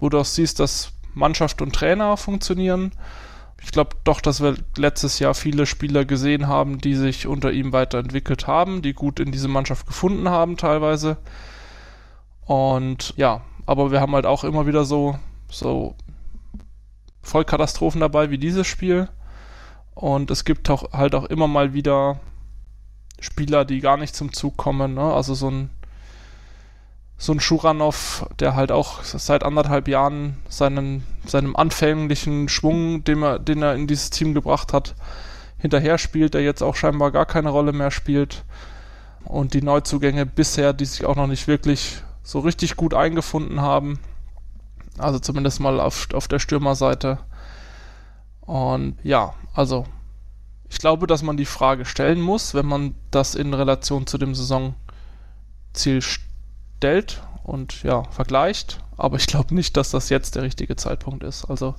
wo 0.00 0.08
du 0.08 0.18
auch 0.18 0.24
siehst, 0.24 0.58
dass 0.60 0.92
Mannschaft 1.12 1.60
und 1.60 1.74
Trainer 1.74 2.16
funktionieren. 2.16 2.92
Ich 3.64 3.72
glaube 3.72 3.96
doch, 4.04 4.20
dass 4.20 4.42
wir 4.42 4.56
letztes 4.76 5.18
Jahr 5.18 5.34
viele 5.34 5.64
Spieler 5.64 6.04
gesehen 6.04 6.46
haben, 6.46 6.78
die 6.78 6.94
sich 6.94 7.26
unter 7.26 7.50
ihm 7.50 7.72
weiterentwickelt 7.72 8.46
haben, 8.46 8.82
die 8.82 8.92
gut 8.92 9.18
in 9.18 9.32
diese 9.32 9.48
Mannschaft 9.48 9.86
gefunden 9.86 10.28
haben 10.28 10.58
teilweise. 10.58 11.16
Und 12.44 13.14
ja, 13.16 13.40
aber 13.64 13.90
wir 13.90 14.00
haben 14.02 14.14
halt 14.14 14.26
auch 14.26 14.44
immer 14.44 14.66
wieder 14.66 14.84
so, 14.84 15.18
so 15.48 15.96
Vollkatastrophen 17.22 18.02
dabei 18.02 18.30
wie 18.30 18.38
dieses 18.38 18.66
Spiel. 18.66 19.08
Und 19.94 20.30
es 20.30 20.44
gibt 20.44 20.68
auch 20.68 20.92
halt 20.92 21.14
auch 21.14 21.24
immer 21.24 21.48
mal 21.48 21.72
wieder 21.72 22.20
Spieler, 23.18 23.64
die 23.64 23.80
gar 23.80 23.96
nicht 23.96 24.14
zum 24.14 24.34
Zug 24.34 24.58
kommen. 24.58 24.94
Ne? 24.94 25.12
Also 25.12 25.32
so 25.34 25.50
ein 25.50 25.70
so 27.24 27.32
ein 27.32 27.40
Schuranov, 27.40 28.26
der 28.38 28.54
halt 28.54 28.70
auch 28.70 29.02
seit 29.02 29.44
anderthalb 29.44 29.88
Jahren 29.88 30.36
seinen, 30.50 31.04
seinem 31.24 31.56
anfänglichen 31.56 32.50
Schwung, 32.50 33.02
den 33.02 33.22
er, 33.22 33.38
den 33.38 33.62
er 33.62 33.74
in 33.74 33.86
dieses 33.86 34.10
Team 34.10 34.34
gebracht 34.34 34.74
hat, 34.74 34.94
hinterher 35.56 35.96
spielt, 35.96 36.34
der 36.34 36.42
jetzt 36.42 36.62
auch 36.62 36.76
scheinbar 36.76 37.12
gar 37.12 37.24
keine 37.24 37.48
Rolle 37.48 37.72
mehr 37.72 37.90
spielt. 37.90 38.44
Und 39.24 39.54
die 39.54 39.62
Neuzugänge 39.62 40.26
bisher, 40.26 40.74
die 40.74 40.84
sich 40.84 41.06
auch 41.06 41.16
noch 41.16 41.26
nicht 41.26 41.48
wirklich 41.48 42.02
so 42.22 42.40
richtig 42.40 42.76
gut 42.76 42.92
eingefunden 42.92 43.62
haben. 43.62 44.00
Also 44.98 45.18
zumindest 45.18 45.60
mal 45.60 45.80
auf, 45.80 46.08
auf 46.12 46.28
der 46.28 46.40
Stürmerseite. 46.40 47.20
Und 48.42 48.98
ja, 49.02 49.32
also 49.54 49.86
ich 50.68 50.76
glaube, 50.76 51.06
dass 51.06 51.22
man 51.22 51.38
die 51.38 51.46
Frage 51.46 51.86
stellen 51.86 52.20
muss, 52.20 52.52
wenn 52.52 52.66
man 52.66 52.94
das 53.10 53.34
in 53.34 53.54
Relation 53.54 54.06
zu 54.06 54.18
dem 54.18 54.34
Saisonziel 54.34 56.02
stellt 56.02 56.33
und 57.44 57.82
ja, 57.82 58.02
vergleicht. 58.10 58.80
Aber 58.96 59.16
ich 59.16 59.26
glaube 59.26 59.54
nicht, 59.54 59.76
dass 59.76 59.90
das 59.90 60.08
jetzt 60.08 60.34
der 60.34 60.42
richtige 60.42 60.76
Zeitpunkt 60.76 61.24
ist. 61.24 61.44
Also 61.46 61.74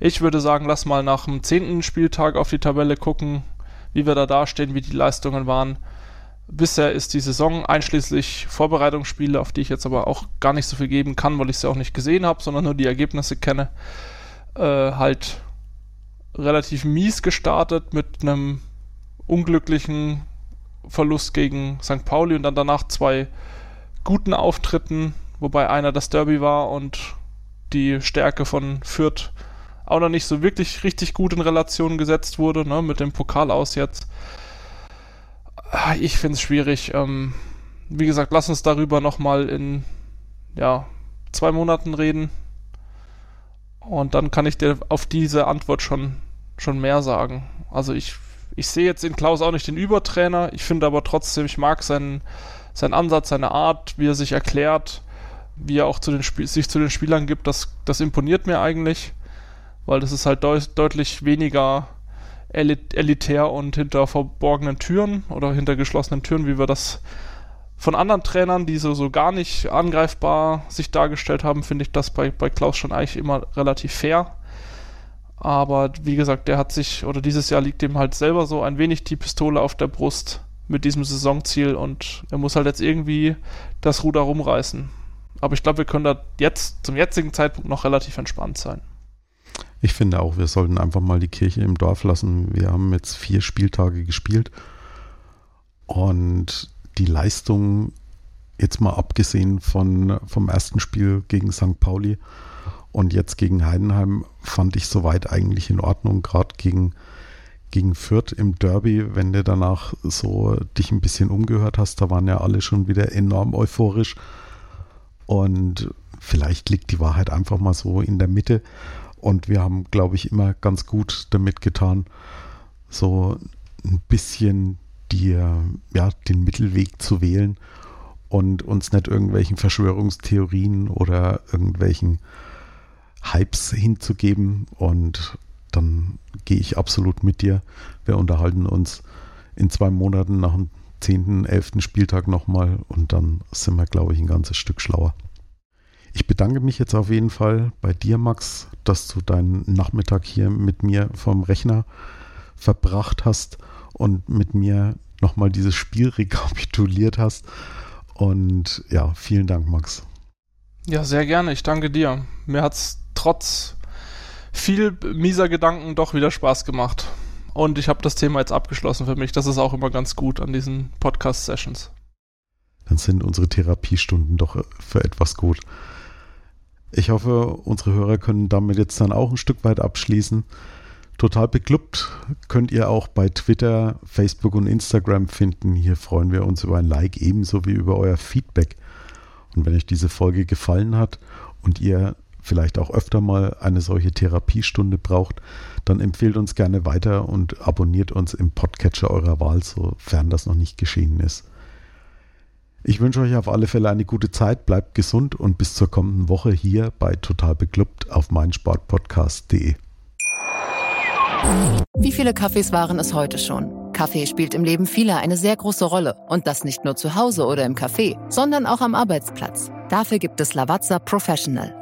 ich 0.00 0.20
würde 0.20 0.40
sagen, 0.40 0.66
lass 0.66 0.84
mal 0.84 1.02
nach 1.02 1.26
dem 1.26 1.42
zehnten 1.42 1.82
Spieltag 1.82 2.36
auf 2.36 2.50
die 2.50 2.58
Tabelle 2.58 2.96
gucken, 2.96 3.42
wie 3.92 4.06
wir 4.06 4.14
da 4.14 4.26
dastehen, 4.26 4.74
wie 4.74 4.80
die 4.80 4.96
Leistungen 4.96 5.46
waren. 5.46 5.78
Bisher 6.48 6.92
ist 6.92 7.14
die 7.14 7.20
Saison 7.20 7.64
einschließlich 7.64 8.46
Vorbereitungsspiele, 8.48 9.40
auf 9.40 9.52
die 9.52 9.60
ich 9.60 9.68
jetzt 9.68 9.86
aber 9.86 10.06
auch 10.06 10.24
gar 10.40 10.52
nicht 10.52 10.66
so 10.66 10.76
viel 10.76 10.88
geben 10.88 11.16
kann, 11.16 11.38
weil 11.38 11.50
ich 11.50 11.58
sie 11.58 11.68
auch 11.68 11.76
nicht 11.76 11.94
gesehen 11.94 12.26
habe, 12.26 12.42
sondern 12.42 12.64
nur 12.64 12.74
die 12.74 12.86
Ergebnisse 12.86 13.36
kenne, 13.36 13.70
äh, 14.54 14.60
halt 14.92 15.40
relativ 16.34 16.84
mies 16.84 17.22
gestartet 17.22 17.94
mit 17.94 18.22
einem 18.22 18.60
unglücklichen 19.26 20.22
Verlust 20.88 21.32
gegen 21.32 21.78
St. 21.80 22.04
Pauli 22.04 22.34
und 22.34 22.42
dann 22.42 22.54
danach 22.54 22.88
zwei 22.88 23.28
guten 24.04 24.34
Auftritten, 24.34 25.14
wobei 25.40 25.68
einer 25.70 25.92
das 25.92 26.10
Derby 26.10 26.40
war 26.40 26.70
und 26.70 26.98
die 27.72 28.00
Stärke 28.00 28.44
von 28.44 28.82
Fürth 28.82 29.32
auch 29.86 30.00
noch 30.00 30.08
nicht 30.08 30.26
so 30.26 30.42
wirklich 30.42 30.84
richtig 30.84 31.14
gut 31.14 31.32
in 31.32 31.40
Relation 31.40 31.98
gesetzt 31.98 32.38
wurde, 32.38 32.66
ne, 32.66 32.82
mit 32.82 33.00
dem 33.00 33.12
Pokal 33.12 33.50
aus 33.50 33.74
jetzt. 33.74 34.06
Ich 36.00 36.18
finde 36.18 36.34
es 36.34 36.40
schwierig. 36.40 36.92
Ähm, 36.94 37.34
wie 37.88 38.06
gesagt, 38.06 38.32
lass 38.32 38.48
uns 38.48 38.62
darüber 38.62 39.00
nochmal 39.00 39.48
in 39.48 39.84
ja, 40.54 40.86
zwei 41.32 41.52
Monaten 41.52 41.94
reden. 41.94 42.30
Und 43.80 44.14
dann 44.14 44.30
kann 44.30 44.46
ich 44.46 44.58
dir 44.58 44.78
auf 44.88 45.06
diese 45.06 45.46
Antwort 45.46 45.82
schon, 45.82 46.16
schon 46.56 46.80
mehr 46.80 47.02
sagen. 47.02 47.44
Also 47.70 47.92
ich, 47.92 48.14
ich 48.54 48.68
sehe 48.68 48.84
jetzt 48.84 49.02
in 49.02 49.16
Klaus 49.16 49.42
auch 49.42 49.50
nicht 49.50 49.66
den 49.66 49.76
Übertrainer. 49.76 50.52
Ich 50.52 50.62
finde 50.62 50.86
aber 50.86 51.02
trotzdem, 51.02 51.46
ich 51.46 51.58
mag 51.58 51.82
seinen, 51.82 52.22
seinen 52.72 52.94
Ansatz, 52.94 53.28
seine 53.28 53.50
Art, 53.50 53.94
wie 53.98 54.08
er 54.08 54.14
sich 54.14 54.32
erklärt, 54.32 55.02
wie 55.56 55.78
er 55.78 55.86
auch 55.86 55.98
zu 55.98 56.10
den 56.10 56.22
sich 56.22 56.68
zu 56.68 56.78
den 56.78 56.90
Spielern 56.90 57.26
gibt. 57.26 57.46
Das, 57.46 57.74
das 57.84 58.00
imponiert 58.00 58.46
mir 58.46 58.60
eigentlich, 58.60 59.12
weil 59.86 60.00
das 60.00 60.12
ist 60.12 60.26
halt 60.26 60.44
deut 60.44 60.70
deutlich 60.76 61.24
weniger 61.24 61.88
elit 62.48 62.94
elitär 62.94 63.50
und 63.50 63.76
hinter 63.76 64.06
verborgenen 64.06 64.78
Türen 64.78 65.24
oder 65.28 65.52
hinter 65.52 65.76
geschlossenen 65.76 66.22
Türen, 66.22 66.46
wie 66.46 66.58
wir 66.58 66.66
das 66.66 67.02
von 67.76 67.94
anderen 67.94 68.22
Trainern, 68.22 68.66
die 68.66 68.78
so, 68.78 68.94
so 68.94 69.10
gar 69.10 69.32
nicht 69.32 69.70
angreifbar 69.70 70.62
sich 70.68 70.90
dargestellt 70.90 71.42
haben, 71.42 71.64
finde 71.64 71.82
ich 71.82 71.90
das 71.90 72.10
bei, 72.10 72.30
bei 72.30 72.48
Klaus 72.48 72.76
schon 72.76 72.92
eigentlich 72.92 73.16
immer 73.16 73.46
relativ 73.56 73.92
fair. 73.92 74.36
Aber 75.36 75.90
wie 76.02 76.14
gesagt, 76.14 76.46
der 76.46 76.58
hat 76.58 76.70
sich, 76.70 77.04
oder 77.04 77.20
dieses 77.20 77.50
Jahr 77.50 77.60
liegt 77.60 77.82
ihm 77.82 77.98
halt 77.98 78.14
selber 78.14 78.46
so 78.46 78.62
ein 78.62 78.78
wenig 78.78 79.02
die 79.02 79.16
Pistole 79.16 79.60
auf 79.60 79.74
der 79.74 79.88
Brust 79.88 80.42
mit 80.72 80.84
diesem 80.84 81.04
Saisonziel 81.04 81.76
und 81.76 82.24
er 82.30 82.38
muss 82.38 82.56
halt 82.56 82.66
jetzt 82.66 82.80
irgendwie 82.80 83.36
das 83.80 84.02
Ruder 84.02 84.22
rumreißen. 84.22 84.88
Aber 85.40 85.54
ich 85.54 85.62
glaube, 85.62 85.78
wir 85.78 85.84
können 85.84 86.04
da 86.04 86.24
jetzt 86.40 86.84
zum 86.84 86.96
jetzigen 86.96 87.32
Zeitpunkt 87.32 87.68
noch 87.68 87.84
relativ 87.84 88.18
entspannt 88.18 88.58
sein. 88.58 88.80
Ich 89.80 89.92
finde 89.92 90.20
auch, 90.20 90.36
wir 90.38 90.46
sollten 90.46 90.78
einfach 90.78 91.00
mal 91.00 91.20
die 91.20 91.28
Kirche 91.28 91.62
im 91.62 91.76
Dorf 91.76 92.04
lassen. 92.04 92.54
Wir 92.54 92.70
haben 92.70 92.92
jetzt 92.92 93.16
vier 93.16 93.40
Spieltage 93.40 94.04
gespielt 94.04 94.50
und 95.86 96.70
die 96.98 97.06
Leistung, 97.06 97.92
jetzt 98.60 98.80
mal 98.80 98.94
abgesehen 98.94 99.60
von, 99.60 100.20
vom 100.26 100.48
ersten 100.48 100.78
Spiel 100.78 101.24
gegen 101.26 101.52
St. 101.52 101.80
Pauli 101.80 102.18
und 102.92 103.12
jetzt 103.12 103.36
gegen 103.36 103.66
Heidenheim, 103.66 104.24
fand 104.40 104.76
ich 104.76 104.86
soweit 104.86 105.30
eigentlich 105.30 105.70
in 105.70 105.80
Ordnung, 105.80 106.22
gerade 106.22 106.54
gegen, 106.56 106.94
gegen 107.72 107.96
Fürth 107.96 108.30
im 108.30 108.54
Derby, 108.54 109.16
wenn 109.16 109.32
du 109.32 109.42
danach 109.42 109.94
so 110.04 110.54
dich 110.78 110.92
ein 110.92 111.00
bisschen 111.00 111.30
umgehört 111.30 111.78
hast, 111.78 112.00
da 112.00 112.10
waren 112.10 112.28
ja 112.28 112.40
alle 112.40 112.60
schon 112.60 112.86
wieder 112.86 113.10
enorm 113.12 113.54
euphorisch 113.54 114.14
und 115.26 115.90
vielleicht 116.20 116.70
liegt 116.70 116.92
die 116.92 117.00
Wahrheit 117.00 117.30
einfach 117.30 117.58
mal 117.58 117.74
so 117.74 118.00
in 118.00 118.20
der 118.20 118.28
Mitte 118.28 118.62
und 119.16 119.48
wir 119.48 119.60
haben, 119.60 119.84
glaube 119.90 120.14
ich, 120.14 120.30
immer 120.30 120.54
ganz 120.54 120.86
gut 120.86 121.26
damit 121.30 121.60
getan, 121.60 122.06
so 122.88 123.38
ein 123.84 124.00
bisschen 124.08 124.78
die, 125.10 125.30
ja, 125.30 126.10
den 126.28 126.44
Mittelweg 126.44 127.00
zu 127.00 127.20
wählen 127.20 127.56
und 128.28 128.62
uns 128.62 128.92
nicht 128.92 129.08
irgendwelchen 129.08 129.56
Verschwörungstheorien 129.56 130.88
oder 130.88 131.40
irgendwelchen 131.52 132.18
Hypes 133.22 133.72
hinzugeben. 133.72 134.66
Und 134.76 135.38
dann 135.76 136.18
gehe 136.44 136.58
ich 136.58 136.78
absolut 136.78 137.22
mit 137.22 137.42
dir. 137.42 137.62
Wir 138.04 138.16
unterhalten 138.16 138.66
uns 138.66 139.02
in 139.56 139.70
zwei 139.70 139.90
Monaten 139.90 140.40
nach 140.40 140.54
dem 140.54 140.70
10., 141.00 141.44
11. 141.44 141.72
Spieltag 141.78 142.28
nochmal 142.28 142.78
und 142.88 143.12
dann 143.12 143.40
sind 143.50 143.76
wir, 143.76 143.86
glaube 143.86 144.14
ich, 144.14 144.20
ein 144.20 144.26
ganzes 144.26 144.56
Stück 144.56 144.80
schlauer. 144.80 145.14
Ich 146.14 146.26
bedanke 146.26 146.60
mich 146.60 146.78
jetzt 146.78 146.94
auf 146.94 147.10
jeden 147.10 147.30
Fall 147.30 147.72
bei 147.80 147.92
dir, 147.92 148.18
Max, 148.18 148.68
dass 148.84 149.08
du 149.08 149.20
deinen 149.20 149.64
Nachmittag 149.66 150.24
hier 150.24 150.50
mit 150.50 150.82
mir 150.82 151.08
vom 151.14 151.42
Rechner 151.42 151.84
verbracht 152.54 153.24
hast 153.24 153.58
und 153.94 154.28
mit 154.28 154.54
mir 154.54 154.94
nochmal 155.20 155.50
dieses 155.50 155.74
Spiel 155.74 156.08
rekapituliert 156.18 157.18
hast. 157.18 157.46
Und 158.14 158.84
ja, 158.90 159.14
vielen 159.14 159.46
Dank, 159.46 159.66
Max. 159.68 160.06
Ja, 160.86 161.04
sehr 161.04 161.26
gerne. 161.26 161.52
Ich 161.52 161.62
danke 161.62 161.90
dir. 161.90 162.24
Mir 162.46 162.62
hat 162.62 162.74
es 162.74 162.98
trotz 163.14 163.76
viel 164.52 164.96
mieser 165.14 165.48
Gedanken 165.48 165.94
doch 165.94 166.14
wieder 166.14 166.30
Spaß 166.30 166.64
gemacht. 166.64 167.06
Und 167.54 167.78
ich 167.78 167.88
habe 167.88 168.02
das 168.02 168.14
Thema 168.14 168.40
jetzt 168.40 168.52
abgeschlossen 168.52 169.06
für 169.06 169.16
mich. 169.16 169.32
Das 169.32 169.46
ist 169.46 169.58
auch 169.58 169.74
immer 169.74 169.90
ganz 169.90 170.16
gut 170.16 170.40
an 170.40 170.52
diesen 170.52 170.90
Podcast-Sessions. 171.00 171.90
Dann 172.86 172.98
sind 172.98 173.22
unsere 173.22 173.48
Therapiestunden 173.48 174.36
doch 174.36 174.64
für 174.80 175.04
etwas 175.04 175.34
gut. 175.34 175.60
Ich 176.90 177.10
hoffe, 177.10 177.46
unsere 177.46 177.92
Hörer 177.92 178.18
können 178.18 178.48
damit 178.48 178.78
jetzt 178.78 179.00
dann 179.00 179.12
auch 179.12 179.30
ein 179.30 179.36
Stück 179.36 179.64
weit 179.64 179.80
abschließen. 179.80 180.44
Total 181.18 181.46
beklubbt 181.46 182.10
könnt 182.48 182.72
ihr 182.72 182.88
auch 182.88 183.06
bei 183.08 183.28
Twitter, 183.28 183.98
Facebook 184.04 184.54
und 184.54 184.66
Instagram 184.66 185.28
finden. 185.28 185.74
Hier 185.74 185.96
freuen 185.96 186.32
wir 186.32 186.44
uns 186.44 186.64
über 186.64 186.78
ein 186.78 186.86
Like 186.86 187.18
ebenso 187.18 187.64
wie 187.64 187.72
über 187.72 187.96
euer 187.96 188.16
Feedback. 188.16 188.76
Und 189.54 189.66
wenn 189.66 189.74
euch 189.74 189.86
diese 189.86 190.08
Folge 190.08 190.46
gefallen 190.46 190.96
hat 190.96 191.18
und 191.62 191.80
ihr 191.80 192.16
vielleicht 192.42 192.78
auch 192.78 192.90
öfter 192.90 193.20
mal 193.20 193.56
eine 193.60 193.80
solche 193.80 194.12
Therapiestunde 194.12 194.98
braucht, 194.98 195.40
dann 195.84 196.00
empfehlt 196.00 196.36
uns 196.36 196.54
gerne 196.54 196.84
weiter 196.84 197.28
und 197.28 197.66
abonniert 197.66 198.12
uns 198.12 198.34
im 198.34 198.50
Podcatcher 198.50 199.10
eurer 199.10 199.40
Wahl, 199.40 199.62
sofern 199.62 200.28
das 200.28 200.46
noch 200.46 200.54
nicht 200.54 200.76
geschehen 200.76 201.20
ist. 201.20 201.44
Ich 202.84 203.00
wünsche 203.00 203.20
euch 203.20 203.36
auf 203.36 203.48
alle 203.48 203.68
Fälle 203.68 203.90
eine 203.90 204.04
gute 204.04 204.32
Zeit, 204.32 204.66
bleibt 204.66 204.96
gesund 204.96 205.36
und 205.36 205.56
bis 205.56 205.74
zur 205.74 205.88
kommenden 205.88 206.28
Woche 206.28 206.50
hier 206.50 206.92
bei 206.98 207.14
Total 207.14 207.54
Beklubbt 207.54 208.10
auf 208.10 208.30
meinsportpodcast.de. 208.32 209.76
Wie 211.96 212.12
viele 212.12 212.34
Kaffees 212.34 212.72
waren 212.72 212.98
es 212.98 213.14
heute 213.14 213.38
schon? 213.38 213.92
Kaffee 213.92 214.26
spielt 214.26 214.54
im 214.54 214.64
Leben 214.64 214.86
vieler 214.86 215.18
eine 215.18 215.36
sehr 215.36 215.56
große 215.56 215.84
Rolle. 215.84 216.16
Und 216.28 216.46
das 216.46 216.64
nicht 216.64 216.84
nur 216.84 216.96
zu 216.96 217.14
Hause 217.14 217.46
oder 217.46 217.64
im 217.64 217.74
Café, 217.74 218.16
sondern 218.30 218.66
auch 218.66 218.80
am 218.80 218.94
Arbeitsplatz. 218.94 219.70
Dafür 219.88 220.18
gibt 220.18 220.40
es 220.40 220.54
Lavazza 220.54 220.98
Professional. 220.98 221.81